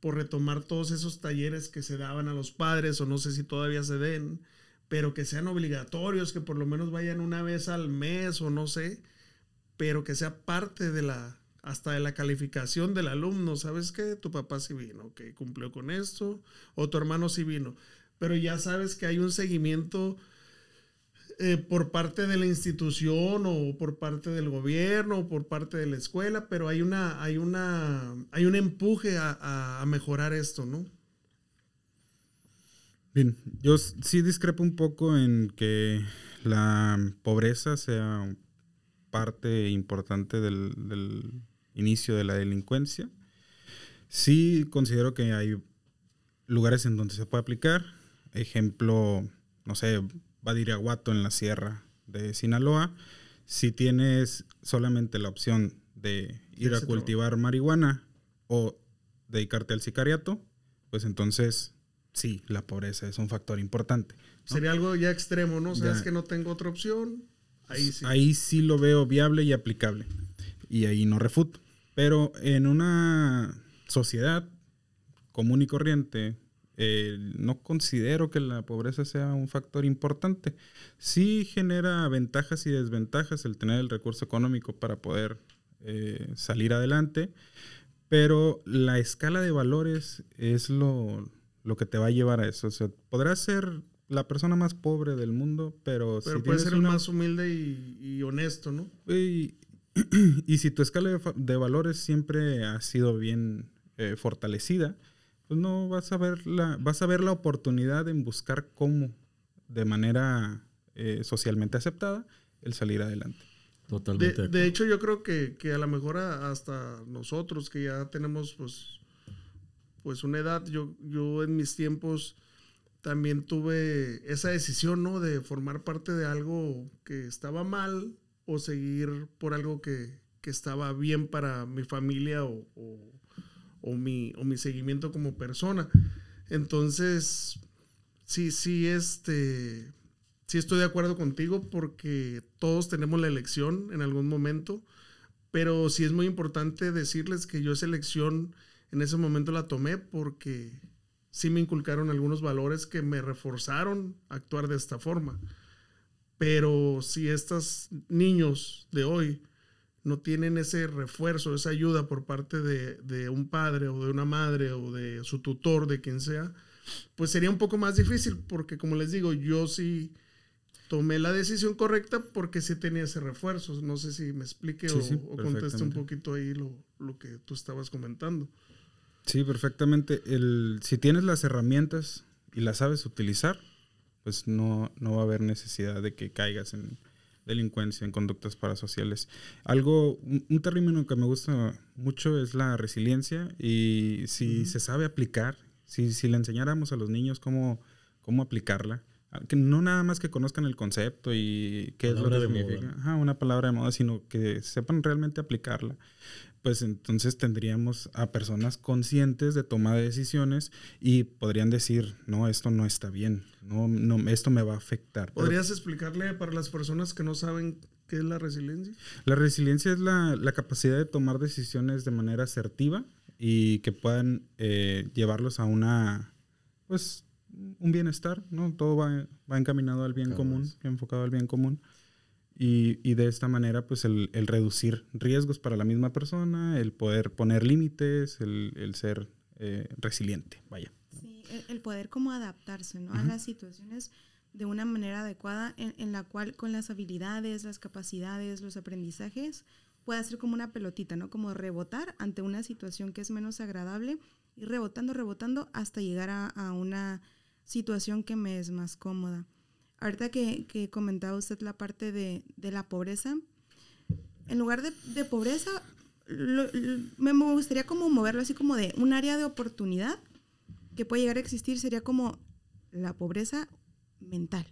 [0.00, 3.44] por retomar todos esos talleres que se daban a los padres, o no sé si
[3.44, 4.40] todavía se den,
[4.88, 8.66] pero que sean obligatorios, que por lo menos vayan una vez al mes o no
[8.66, 9.00] sé,
[9.76, 14.16] pero que sea parte de la, hasta de la calificación del alumno, ¿sabes qué?
[14.16, 16.40] Tu papá sí vino, que cumplió con esto,
[16.74, 17.76] o tu hermano sí vino,
[18.18, 20.16] pero ya sabes que hay un seguimiento
[21.38, 25.84] eh, por parte de la institución o por parte del gobierno o por parte de
[25.84, 30.86] la escuela, pero hay una, hay una, hay un empuje a, mejorar esto, ¿no?
[33.16, 36.04] Bien, yo sí discrepo un poco en que
[36.44, 38.36] la pobreza sea
[39.10, 41.32] parte importante del, del
[41.72, 43.08] inicio de la delincuencia.
[44.10, 45.56] Sí considero que hay
[46.46, 47.86] lugares en donde se puede aplicar.
[48.34, 49.26] Ejemplo,
[49.64, 50.02] no sé,
[50.42, 52.94] Badiraguato en la sierra de Sinaloa,
[53.46, 58.06] si tienes solamente la opción de ir a cultivar marihuana
[58.46, 58.78] o
[59.28, 60.38] dedicarte al sicariato,
[60.90, 61.75] pues entonces
[62.16, 64.14] sí, la pobreza es un factor importante.
[64.44, 65.74] Sería algo ya extremo, ¿no?
[65.74, 67.24] Sabes que no tengo otra opción.
[67.68, 68.04] Ahí sí.
[68.06, 70.06] Ahí sí lo veo viable y aplicable.
[70.68, 71.60] Y ahí no refuto.
[71.94, 74.48] Pero en una sociedad
[75.32, 76.36] común y corriente,
[76.78, 80.54] eh, no considero que la pobreza sea un factor importante.
[80.98, 85.38] Sí genera ventajas y desventajas el tener el recurso económico para poder
[85.80, 87.32] eh, salir adelante,
[88.08, 91.30] pero la escala de valores es lo,
[91.74, 92.68] que te va a llevar a eso.
[92.68, 96.20] O sea, podrás ser la persona más pobre del mundo, pero...
[96.24, 98.88] Pero puede ser el más humilde y, honesto, ¿no?
[99.08, 99.56] Y,
[100.46, 104.96] y, si tu escala de, valores siempre ha sido bien eh, fortalecida,
[105.48, 109.14] pues no vas a ver la, vas a ver la oportunidad en buscar cómo,
[109.68, 110.64] de manera
[110.94, 112.26] eh, socialmente aceptada,
[112.62, 113.38] el salir adelante.
[113.86, 114.48] Totalmente.
[114.48, 118.95] De, hecho, yo creo que, a lo mejor hasta nosotros que ya tenemos pues,
[120.06, 122.36] pues una edad, yo, yo en mis tiempos
[123.00, 125.18] también tuve esa decisión, ¿no?
[125.18, 131.26] De formar parte de algo que estaba mal o seguir por algo que, estaba bien
[131.26, 132.68] para mi familia o
[133.86, 135.88] o mi, o mi seguimiento como persona.
[136.50, 137.58] Entonces,
[138.24, 139.92] sí, sí, este,
[140.46, 144.84] sí estoy de acuerdo contigo porque todos tenemos la elección en algún momento,
[145.52, 148.54] pero sí es muy importante decirles que yo esa elección
[148.92, 150.80] en ese momento la tomé porque
[151.30, 155.40] sí me inculcaron algunos valores que me reforzaron a actuar de esta forma.
[156.38, 159.42] Pero si estos niños de hoy
[160.02, 164.24] no tienen ese refuerzo, esa ayuda por parte de, de, un padre o de una
[164.24, 166.54] madre o de su tutor, de quien sea,
[167.16, 170.12] pues sería un poco más difícil porque como les digo, yo sí
[170.88, 173.80] tomé la decisión correcta porque sí tenía ese refuerzo.
[173.82, 177.54] No sé si me explique o, o conteste un poquito ahí lo, lo, que tú
[177.54, 178.48] estabas comentando.
[179.26, 180.22] Sí, perfectamente.
[180.26, 182.24] El, si tienes las herramientas
[182.54, 183.58] y las sabes utilizar,
[184.22, 186.98] pues no, no va a haber necesidad de que caigas en
[187.44, 189.28] delincuencia, en conductas parasociales.
[189.64, 195.56] Algo, un, término que me gusta mucho es la resiliencia y si se sabe aplicar,
[195.84, 197.80] si, si le enseñáramos a los niños cómo,
[198.20, 199.02] cómo aplicarla,
[199.48, 203.38] que no nada más que conozcan el concepto y qué es lo que significa, una
[203.38, 205.96] palabra de moda, sino que sepan realmente aplicarla,
[206.66, 212.72] pues entonces tendríamos a personas conscientes de toma de decisiones y podrían decir, no, esto
[212.72, 215.32] no está bien, no, no esto me va a afectar.
[215.32, 218.92] ¿Podrías explicarle para las personas que no saben qué es la resiliencia?
[219.26, 223.04] La resiliencia es la, la capacidad de tomar decisiones de manera asertiva
[223.38, 226.34] y que puedan eh, llevarlos a una,
[226.88, 227.26] pues,
[227.78, 228.74] un bienestar, ¿no?
[228.74, 231.80] Todo va, va encaminado al bien común, enfocado al bien común.
[232.58, 236.92] Y, y, de esta manera, pues el, el, reducir riesgos para la misma persona, el
[236.92, 239.28] poder poner límites, el, el ser
[239.58, 240.90] eh, resiliente, vaya.
[241.20, 243.12] Sí, el, poder como adaptarse ¿no?
[243.12, 244.10] a las situaciones
[244.54, 249.66] de una manera adecuada en, en, la cual con las habilidades, las capacidades, los aprendizajes,
[250.06, 251.28] pueda ser como una pelotita, ¿no?
[251.28, 254.18] Como rebotar ante una situación que es menos agradable
[254.56, 257.20] y rebotando, rebotando hasta llegar a, a una
[257.64, 259.46] situación que me es más cómoda.
[259.98, 263.36] Ahorita que, que comentaba usted la parte de, de la pobreza,
[264.48, 265.70] en lugar de, de pobreza,
[266.28, 270.18] me, me gustaría como moverlo así como de un área de oportunidad
[270.94, 272.38] que puede llegar a existir, sería como
[272.90, 273.68] la pobreza
[274.20, 274.66] mental.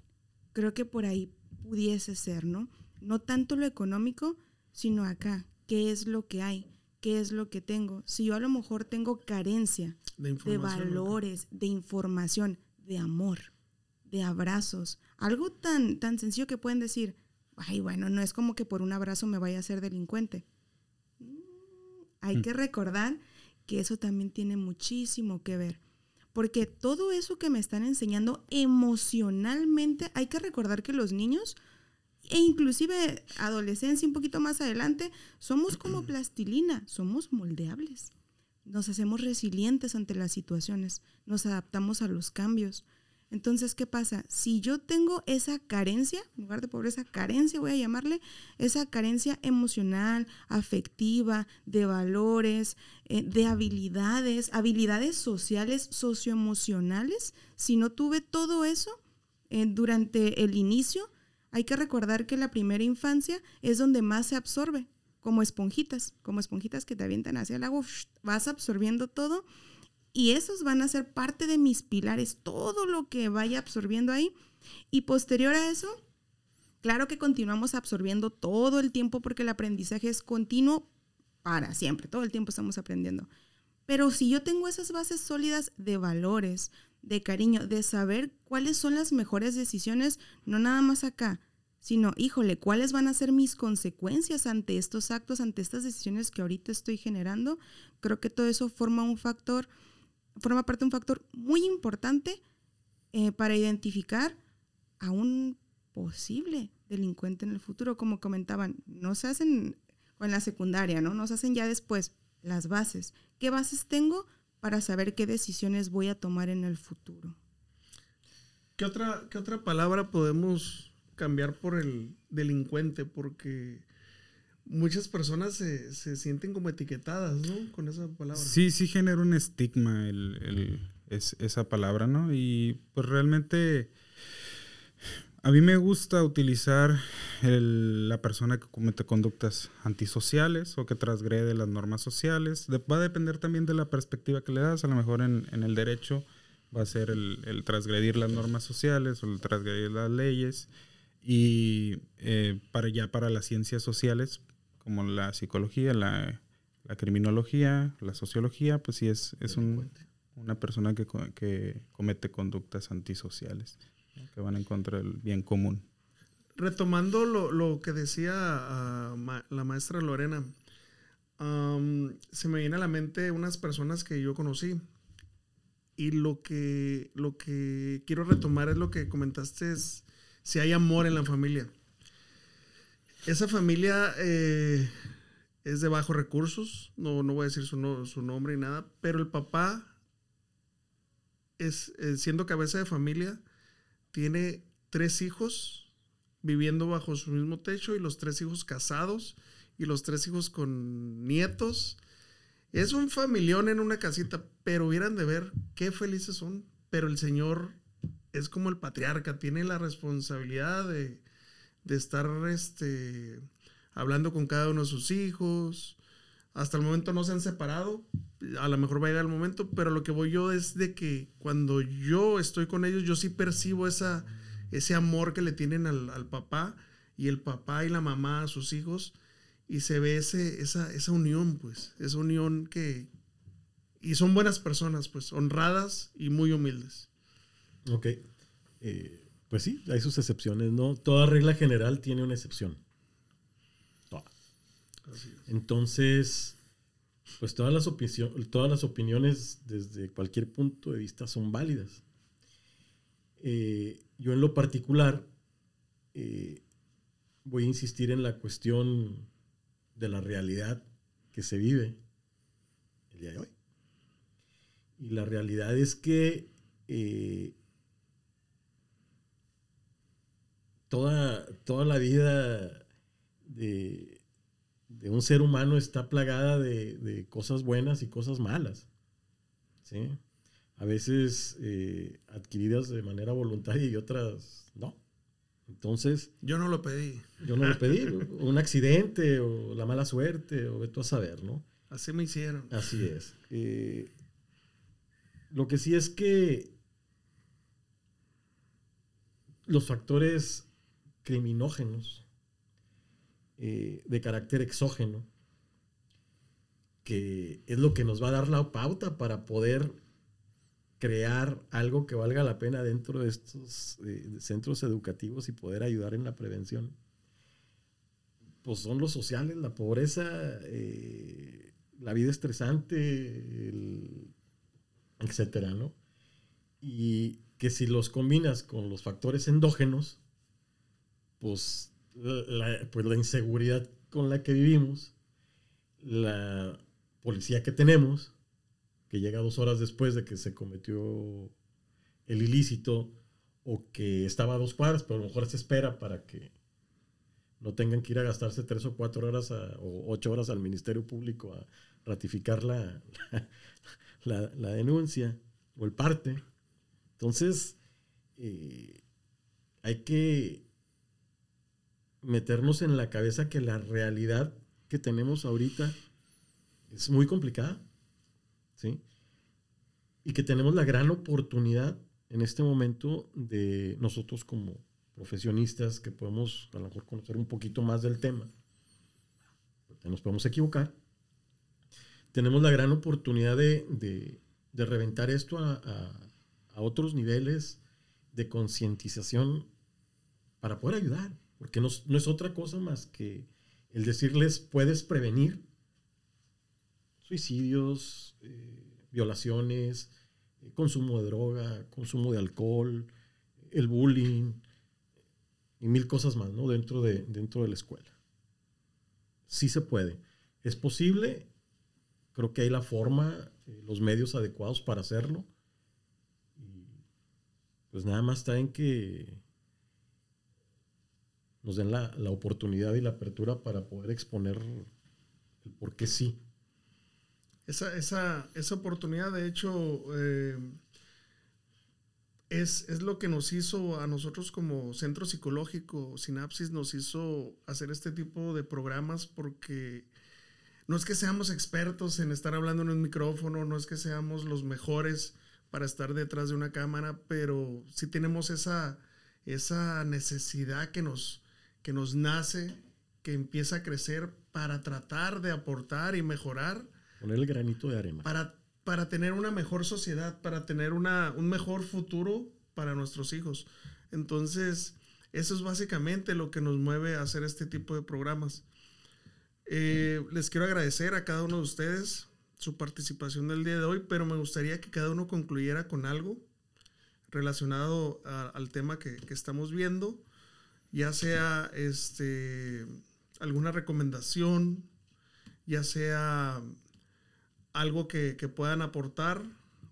[0.53, 1.31] Creo que por ahí
[1.62, 2.68] pudiese ser, ¿no?
[3.01, 4.37] No tanto lo económico,
[4.72, 6.66] sino acá, qué es lo que hay,
[7.01, 8.03] qué es lo que tengo.
[8.07, 13.54] Si yo a lo mejor tengo carencia de, de valores, de información, de amor,
[14.15, 15.01] de abrazos.
[15.19, 17.17] Algo tan, tan sencillo que pueden decir,
[17.57, 20.47] ay, bueno, no es como que por un abrazo me vaya a ser delincuente.
[21.19, 21.35] Mm,
[22.21, 22.43] hay mm.
[22.43, 23.19] que recordar
[23.67, 25.81] que eso también tiene muchísimo que ver.
[26.33, 31.57] Porque todo eso que me están enseñando emocionalmente, hay que recordar que los niños,
[32.23, 35.11] e inclusive adolescencia un poquito más adelante,
[35.41, 38.12] somos como plastilina, somos moldeables
[38.65, 42.85] nos hacemos resilientes ante las situaciones, nos adaptamos a los cambios.
[43.35, 44.24] Entonces, ¿qué pasa?
[44.28, 48.20] Si yo tengo esa carencia, en lugar de pobreza, carencia voy a llamarle,
[48.59, 52.76] esa carencia emocional, afectiva, de valores,
[53.07, 59.03] eh, de habilidades, habilidades sociales, socioemocionales, si no tuve todo eso
[59.51, 61.11] eh, durante el inicio,
[61.51, 64.87] hay que recordar que la primera infancia es donde más se absorbe
[65.18, 67.85] como esponjitas, como esponjitas que te avientan hacia el agua,
[68.22, 69.45] vas absorbiendo todo
[70.15, 74.33] y esos van a ser parte de mis pilares, todo lo que vaya absorbiendo ahí.
[74.91, 75.89] Y posterior a eso,
[76.81, 80.89] claro que continuamos absorbiendo todo el tiempo porque el aprendizaje es continuo
[81.43, 83.29] para siempre, todo el tiempo estamos aprendiendo.
[83.87, 86.71] Pero si yo tengo esas bases sólidas de valores,
[87.03, 91.41] de cariño, de saber cuáles son las mejores decisiones, no nada más acá,
[91.81, 96.41] sino, híjole, ¿cuáles van a ser mis consecuencias ante estos actos, ante estas decisiones que
[96.41, 97.59] ahorita estoy generando?
[98.01, 99.69] Creo que todo eso forma un factor,
[100.39, 102.43] forma parte de un factor muy importante
[103.12, 104.37] eh, para identificar
[104.99, 105.59] a un
[105.93, 107.97] posible delincuente en el futuro.
[107.97, 109.76] Como comentaban, no se hacen
[110.20, 111.14] en la secundaria, ¿no?
[111.14, 112.12] No se hacen ya después
[112.43, 113.14] las bases.
[113.39, 114.26] ¿Qué bases tengo
[114.61, 117.37] para saber qué decisiones voy a tomar en el futuro?
[118.76, 123.82] ¿Qué otra, qué otra palabra podemos cambiar por el delincuente, porque
[124.67, 127.73] muchas personas se, se, sienten como etiquetadas, ¿no?
[127.73, 128.43] Con esa palabra.
[128.43, 132.33] Sí, sí genera un estigma el, el, es, esa palabra, ¿no?
[132.33, 133.91] Y pues realmente
[135.43, 136.99] a mí me gusta utilizar
[137.43, 142.67] la persona que comete conductas antisociales o que transgrede las normas sociales.
[142.71, 144.85] va a depender también de la perspectiva que le das.
[144.85, 146.25] A lo mejor en, en el derecho
[146.75, 150.71] va a ser el, el transgredir las normas sociales o el transgredir las leyes.
[151.23, 154.41] Y eh, para ya para las ciencias sociales,
[154.85, 156.43] como la psicología, la,
[156.85, 159.91] la criminología, la sociología, pues sí es, es un,
[160.37, 163.78] una persona que, que, comete conductas antisociales,
[164.35, 165.82] que van en contra del bien común.
[166.57, 168.32] Retomando lo, lo que decía
[169.12, 170.45] uh, ma, la maestra Lorena,
[171.41, 174.80] um, se me viene a la mente unas personas que yo conocí
[175.97, 180.05] y lo que, lo que quiero retomar es lo que comentaste, es
[180.43, 181.68] si hay amor en la familia.
[183.27, 184.91] Esa familia eh,
[185.64, 189.18] es de bajos recursos, no, no voy a decir su, su nombre y nada, pero
[189.18, 189.97] el papá,
[191.59, 193.41] es, eh, siendo cabeza de familia,
[194.11, 195.91] tiene tres hijos
[196.43, 199.37] viviendo bajo su mismo techo y los tres hijos casados
[199.79, 201.97] y los tres hijos con nietos.
[202.72, 206.66] Es un familión en una casita, pero hubieran de ver qué felices son.
[206.91, 207.72] Pero el Señor
[208.33, 211.22] es como el patriarca, tiene la responsabilidad de,
[211.85, 213.41] de estar este,
[213.93, 215.97] hablando con cada uno de sus hijos.
[216.53, 218.05] Hasta el momento no se han separado,
[218.61, 220.95] a lo mejor va a llegar el momento, pero lo que voy yo es de
[220.95, 224.24] que cuando yo estoy con ellos, yo sí percibo esa,
[224.70, 226.76] ese amor que le tienen al, al papá
[227.16, 229.14] y el papá y la mamá a sus hijos
[229.68, 233.09] y se ve ese, esa, esa unión, pues, esa unión que...
[234.01, 237.09] Y son buenas personas, pues, honradas y muy humildes.
[237.91, 238.07] Ok.
[238.80, 240.95] Eh, pues sí, hay sus excepciones, ¿no?
[240.95, 242.77] Toda regla general tiene una excepción.
[244.09, 244.25] Toda.
[245.47, 246.57] Entonces,
[247.41, 247.89] pues todas las,
[248.51, 252.03] todas las opiniones desde cualquier punto de vista son válidas.
[253.43, 255.27] Eh, yo en lo particular
[256.15, 256.63] eh,
[257.45, 259.29] voy a insistir en la cuestión
[259.97, 260.83] de la realidad
[261.33, 261.97] que se vive
[263.13, 263.49] el día de hoy.
[264.99, 266.49] Y la realidad es que
[266.89, 267.55] eh,
[270.95, 272.87] toda, toda la vida
[273.47, 274.21] de,
[275.03, 278.87] un ser humano está plagada de, cosas buenas y cosas malas.
[280.77, 284.97] A veces eh, adquiridas de manera voluntaria y otras no.
[285.67, 286.31] Entonces.
[286.43, 287.21] Yo no lo pedí.
[287.45, 288.05] Yo no lo pedí.
[288.41, 291.65] un accidente o la mala suerte o tú a saber, ¿no?
[291.91, 292.69] Así me hicieron.
[292.71, 293.35] Así es.
[293.51, 294.13] Eh,
[295.51, 296.73] lo que sí es que
[299.67, 300.69] los factores
[301.25, 302.25] criminógenos
[303.59, 305.27] eh, de carácter exógeno,
[307.03, 309.93] que es lo que nos va a dar la pauta para poder
[310.99, 316.14] crear algo que valga la pena dentro de estos eh, centros educativos y poder ayudar
[316.14, 316.97] en la prevención,
[318.62, 320.25] pues son los sociales, la pobreza,
[320.64, 324.25] eh, la vida estresante,
[325.20, 325.95] etcétera, ¿no?
[326.81, 330.24] Y que si los combinas con los factores endógenos,
[331.45, 335.13] pues la, pues la inseguridad con la que vivimos,
[336.01, 336.81] la
[337.21, 338.33] policía que tenemos,
[339.09, 341.53] que llega dos horas después de que se cometió
[342.29, 343.13] el ilícito
[343.63, 346.51] o que estaba a dos cuadras, pero a lo mejor se espera para que
[347.61, 351.07] no tengan que ir a gastarse tres o cuatro horas o ocho horas al Ministerio
[351.07, 351.67] Público a
[352.07, 353.03] ratificar la,
[354.25, 355.39] la, denuncia
[355.77, 356.43] o el parte.
[357.13, 357.77] Entonces,
[358.39, 359.03] eh,
[359.83, 360.65] hay que
[362.25, 364.55] meternos en la cabeza que la realidad
[364.89, 365.93] que tenemos ahorita
[366.93, 367.81] es muy complicada.
[370.27, 371.99] Y que tenemos la gran oportunidad
[372.29, 377.83] en este momento de nosotros como profesionistas que podemos a lo mejor conocer un poquito
[377.83, 378.51] más del tema,
[380.09, 380.95] nos podemos equivocar,
[382.33, 384.41] tenemos la gran oportunidad de,
[384.72, 386.31] reventar esto a,
[386.77, 387.81] otros niveles
[388.33, 389.68] de concientización
[390.59, 393.47] para poder ayudar, porque no, no es otra cosa más que
[393.91, 395.65] el decirles puedes prevenir
[397.23, 400.11] suicidios, eh, violaciones,
[400.63, 403.07] eh, consumo de droga, consumo de alcohol,
[403.71, 404.53] el bullying
[405.81, 406.69] y mil cosas más, ¿no?
[406.69, 408.17] Dentro de, dentro de la escuela.
[409.47, 410.21] Sí se puede.
[410.63, 411.49] Es posible,
[412.33, 415.45] creo que hay la forma, eh, los medios adecuados para hacerlo.
[416.57, 416.87] Y
[417.91, 419.44] pues nada más está en que
[421.65, 424.87] nos den la, la oportunidad y la apertura para poder exponer el
[425.73, 426.39] por qué sí.
[427.67, 430.59] Esa, esa, esa oportunidad, de hecho, eh,
[432.51, 437.91] es, es, lo que nos hizo a nosotros como centro psicológico, Sinapsis, nos hizo hacer
[437.91, 440.05] este tipo de programas porque
[440.87, 444.45] no es que seamos expertos en estar hablando en un micrófono, no es que seamos
[444.45, 445.35] los mejores
[445.71, 448.99] para estar detrás de una cámara, pero sí tenemos esa,
[449.47, 451.44] esa necesidad que nos,
[451.85, 452.74] que nos nace,
[453.22, 456.85] que empieza a crecer para tratar de aportar y mejorar
[457.20, 458.22] Poner el granito de arena.
[458.22, 458.55] Para,
[458.85, 463.66] para tener una mejor sociedad, para tener una, un mejor futuro para nuestros hijos.
[464.12, 464.97] Entonces,
[465.32, 468.64] eso es básicamente lo que nos mueve a hacer este tipo de programas.
[469.66, 472.28] Eh, les quiero agradecer a cada uno de ustedes
[472.59, 476.39] su participación del día de hoy, pero me gustaría que cada uno concluyera con algo
[477.30, 480.24] relacionado al tema que, que, estamos viendo,
[480.95, 482.87] ya sea este,
[483.41, 484.89] alguna recomendación,
[485.67, 486.63] ya sea
[487.73, 489.43] algo que, que puedan aportar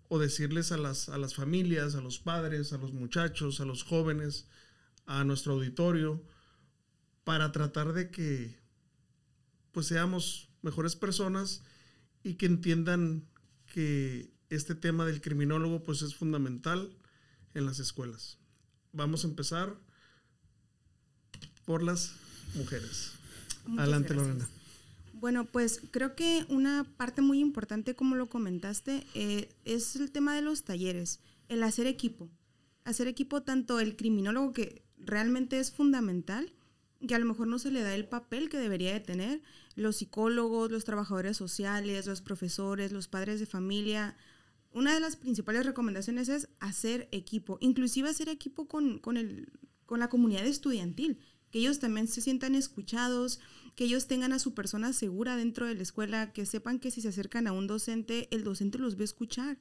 [0.08, 3.82] o decirles a las, a las familias, a los padres, a los muchachos, a los
[3.82, 4.46] jóvenes,
[5.04, 6.22] a nuestro auditorio,
[7.24, 8.56] para tratar de que
[9.72, 11.64] pues seamos mejores personas
[12.22, 13.26] y que entiendan
[13.66, 16.96] que este tema del criminólogo pues es fundamental
[17.54, 18.38] en las escuelas.
[18.92, 19.76] Vamos a empezar
[21.64, 22.12] por las
[22.54, 23.12] mujeres.
[23.78, 24.48] Adelante, Lorena.
[25.22, 30.34] Bueno, pues creo que una parte muy importante, como lo comentaste, eh, es el tema
[30.34, 32.28] de los talleres, el hacer equipo.
[32.84, 36.52] Hacer equipo tanto el criminólogo, que realmente es fundamental,
[37.06, 39.42] que a lo mejor no se le da el papel que debería de tener,
[39.76, 44.16] los psicólogos, los trabajadores sociales, los profesores, los padres de familia.
[44.72, 49.52] Una de las principales recomendaciones es hacer equipo, inclusive hacer equipo con, con, el,
[49.86, 51.18] con la comunidad estudiantil,
[51.52, 53.38] que ellos también se sientan escuchados,
[53.76, 57.02] que ellos tengan a su persona segura dentro de la escuela, que sepan que si
[57.02, 59.58] se acercan a un docente, el docente los ve escuchar.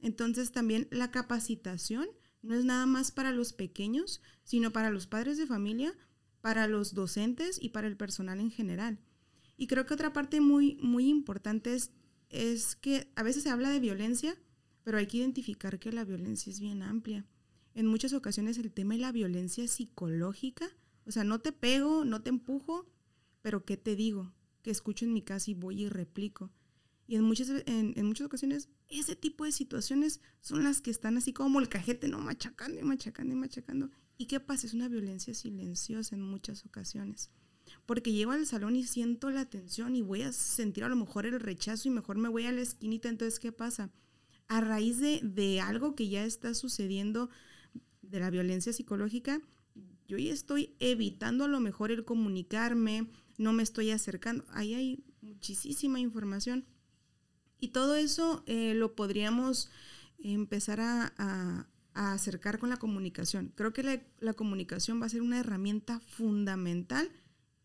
[0.00, 2.08] Entonces también la capacitación
[2.42, 5.94] no es nada más para los pequeños, sino para los padres de familia,
[6.40, 8.98] para los docentes y para el personal en general.
[9.56, 11.92] Y creo que otra parte muy, muy importante es,
[12.28, 14.34] es que a veces se habla de violencia,
[14.82, 17.24] pero hay que identificar que la violencia es bien amplia.
[17.74, 20.66] En muchas ocasiones el tema de la violencia psicológica,
[21.10, 22.86] o sea, no te pego, no te empujo,
[23.42, 24.32] pero ¿qué te digo?
[24.62, 26.52] Que escucho en mi casa y voy y replico.
[27.08, 31.16] Y en muchas, en, en, muchas ocasiones, ese tipo de situaciones son las que están
[31.16, 32.20] así como el cajete, ¿no?
[32.20, 33.90] Machacando y machacando y machacando.
[34.18, 34.68] ¿Y qué pasa?
[34.68, 37.30] Es una violencia silenciosa en muchas ocasiones.
[37.86, 41.26] Porque llego al salón y siento la tensión y voy a sentir a lo mejor
[41.26, 43.08] el rechazo y mejor me voy a la esquinita.
[43.08, 43.90] Entonces, ¿qué pasa?
[44.46, 47.30] A raíz de, de algo que ya está sucediendo
[48.02, 49.40] de la violencia psicológica,
[50.10, 53.08] yo ya estoy evitando a lo mejor el comunicarme,
[53.38, 54.44] no me estoy acercando.
[54.50, 56.66] Ahí hay muchísima información.
[57.60, 59.70] Y todo eso eh, lo podríamos
[60.18, 61.14] empezar a,
[61.94, 63.52] a acercar con la comunicación.
[63.54, 67.08] Creo que la, la, comunicación va a ser una herramienta fundamental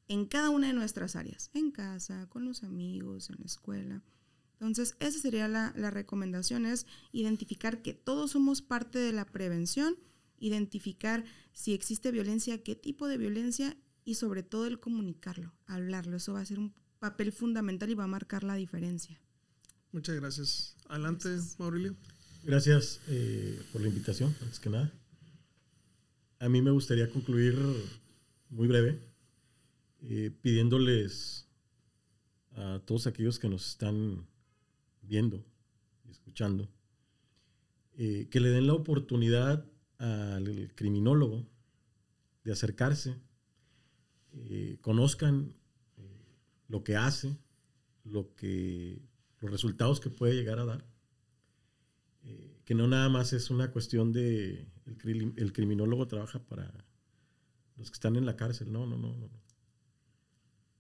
[0.08, 4.04] en cada una de nuestras áreas, en casa, con los amigos, en la escuela.
[4.54, 9.96] Entonces, esa sería la, la recomendación, es identificar que todos somos parte de la prevención,
[10.40, 11.24] identificar
[11.54, 16.18] si existe violencia, qué tipo de violencia y sobre todo el comunicarlo, hablarlo.
[16.18, 19.20] Eso va a ser un papel fundamental y va a marcar la diferencia.
[19.92, 20.76] Muchas gracias.
[20.88, 21.60] Adelante, gracias.
[21.60, 21.96] Maurilio.
[22.44, 24.94] Gracias eh, por la invitación, antes que nada.
[26.40, 27.58] A mí me gustaría concluir
[28.50, 29.00] muy breve,
[30.02, 31.48] eh, pidiéndoles
[32.52, 34.28] a todos aquellos que nos están
[35.02, 35.44] viendo
[36.06, 36.70] y escuchando,
[37.98, 39.66] eh, que le den la oportunidad
[39.98, 41.48] al criminólogo
[42.44, 43.16] de acercarse,
[44.34, 45.56] eh, conozcan
[45.98, 46.38] eh,
[46.68, 47.38] lo que hace,
[48.04, 49.02] lo que,
[49.40, 50.86] los resultados que puede llegar a dar
[52.26, 56.74] eh, que no nada más es una cuestión de el, el, criminólogo trabaja para
[57.78, 59.30] los que están en la cárcel, no, no, no.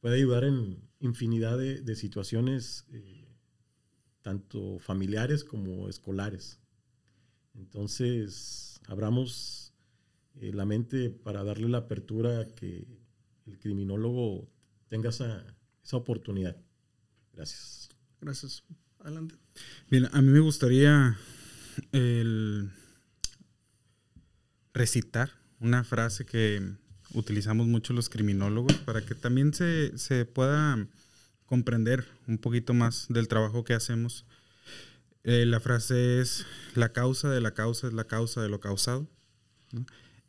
[0.01, 3.27] Puede ayudar en infinidad de, de situaciones, eh,
[4.23, 6.59] tanto familiares como escolares.
[7.53, 9.73] Entonces, abramos
[10.41, 12.87] eh, la mente para darle la apertura a que
[13.45, 14.49] el criminólogo
[14.87, 15.45] tenga esa,
[15.83, 16.57] esa oportunidad.
[17.33, 17.89] Gracias.
[18.21, 18.63] Gracias.
[18.99, 19.35] Adelante.
[19.89, 21.17] Bien, a mí me gustaría
[21.91, 22.71] el
[24.73, 26.61] recitar una frase que
[27.13, 30.87] utilizamos mucho los criminólogos para que también se, se pueda
[31.45, 34.25] comprender un poquito más del trabajo que hacemos.
[35.27, 36.45] Eh, la frase es,
[36.75, 39.09] la causa de la causa es la causa de lo causado.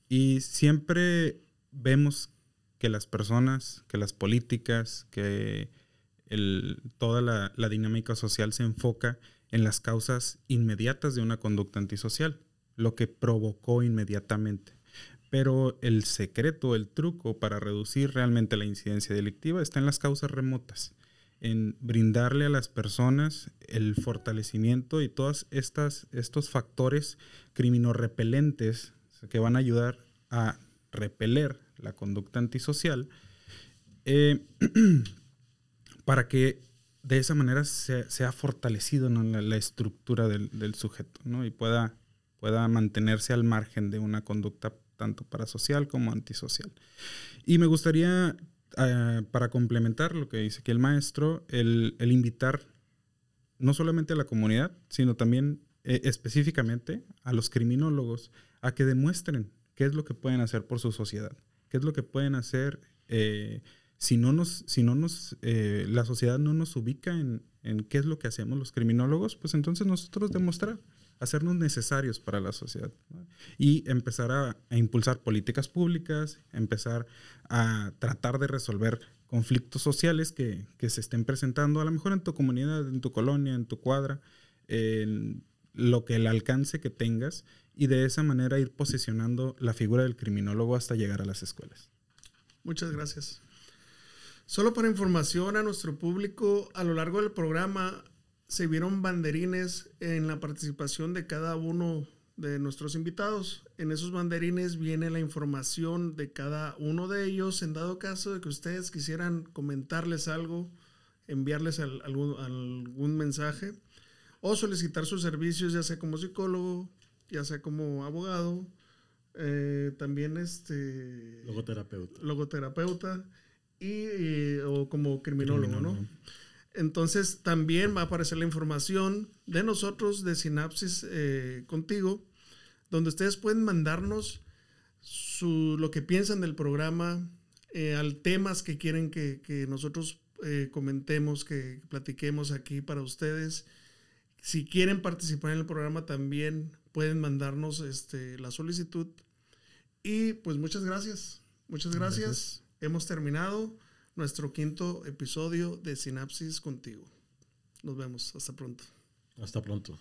[0.08, 2.30] Y siempre vemos
[2.78, 5.70] que las personas, que las políticas, que
[6.96, 9.18] toda la, la dinámica social se enfoca
[9.50, 12.40] en las causas inmediatas de una conducta antisocial,
[12.74, 14.78] lo que provocó inmediatamente.
[15.28, 20.30] Pero el secreto, el truco para reducir realmente la incidencia delictiva está en las causas
[20.30, 20.94] remotas,
[21.46, 27.18] en brindarle a las personas el fortalecimiento y todos estos factores
[27.52, 28.92] criminorepelentes
[29.30, 29.98] que van a ayudar
[30.30, 30.58] a
[30.90, 33.08] repeler la conducta antisocial
[34.04, 34.44] eh,
[36.04, 36.62] para que
[37.02, 39.22] de esa manera se, se ha fortalecido ¿no?
[39.22, 41.44] la, la, estructura del, del, sujeto ¿no?
[41.44, 41.94] y pueda,
[42.38, 46.72] pueda mantenerse al margen de una conducta tanto parasocial como antisocial.
[47.44, 48.36] Y me gustaría,
[48.78, 52.66] uh, para complementar lo que dice aquí el maestro, el, el invitar
[53.58, 59.52] no solamente a la comunidad, sino también eh, específicamente a los criminólogos a que demuestren
[59.74, 61.36] qué es lo que pueden hacer por su sociedad,
[61.68, 63.62] qué es lo que pueden hacer eh,
[63.98, 67.98] si no nos, si no nos, eh, la sociedad no nos ubica en, en, qué
[67.98, 70.80] es lo que hacemos los criminólogos, pues entonces nosotros demostrar,
[71.20, 72.92] hacernos necesarios para la sociedad
[73.58, 77.06] y empezar a, impulsar políticas públicas, empezar
[77.48, 82.20] a tratar de resolver conflictos sociales que, que, se estén presentando, a lo mejor en
[82.20, 84.20] tu comunidad, en tu colonia, en tu cuadra,
[84.68, 87.44] en lo que el alcance que tengas
[87.74, 91.90] y de esa manera ir posicionando la figura del criminólogo hasta llegar a las escuelas.
[92.64, 93.42] Muchas gracias.
[94.46, 98.04] Solo para información a nuestro público, a lo largo del programa
[98.48, 103.64] se vieron banderines en la participación de cada uno de nuestros invitados.
[103.78, 107.62] En esos banderines viene la información de cada uno de ellos.
[107.62, 110.70] En dado caso de que ustedes quisieran comentarles algo,
[111.26, 113.72] enviarles algún, algún mensaje
[114.40, 116.88] o solicitar sus servicios, ya sea como psicólogo,
[117.30, 118.66] ya sea como abogado,
[119.34, 121.42] eh, también este...
[121.44, 122.20] Logoterapeuta.
[122.22, 123.24] Logoterapeuta
[123.80, 125.98] y, o como criminólogo, ¿no?
[126.76, 132.24] Entonces también va a aparecer la información de nosotros de Sinapsis eh, contigo,
[132.90, 134.42] donde ustedes pueden mandarnos
[135.00, 137.30] su, lo que piensan del programa,
[137.72, 143.66] eh, al temas que quieren que, que nosotros eh, comentemos, que platiquemos aquí para ustedes.
[144.40, 149.08] Si quieren participar en el programa también pueden mandarnos este, la solicitud.
[150.02, 151.42] Y pues muchas gracias.
[151.68, 152.26] Muchas gracias.
[152.26, 153.76] gracias hemos terminado
[154.16, 157.04] nuestro quinto episodio de Sinapsis contigo.
[157.82, 158.34] Nos vemos.
[158.34, 158.84] Hasta pronto.
[159.40, 159.98] Hasta pronto.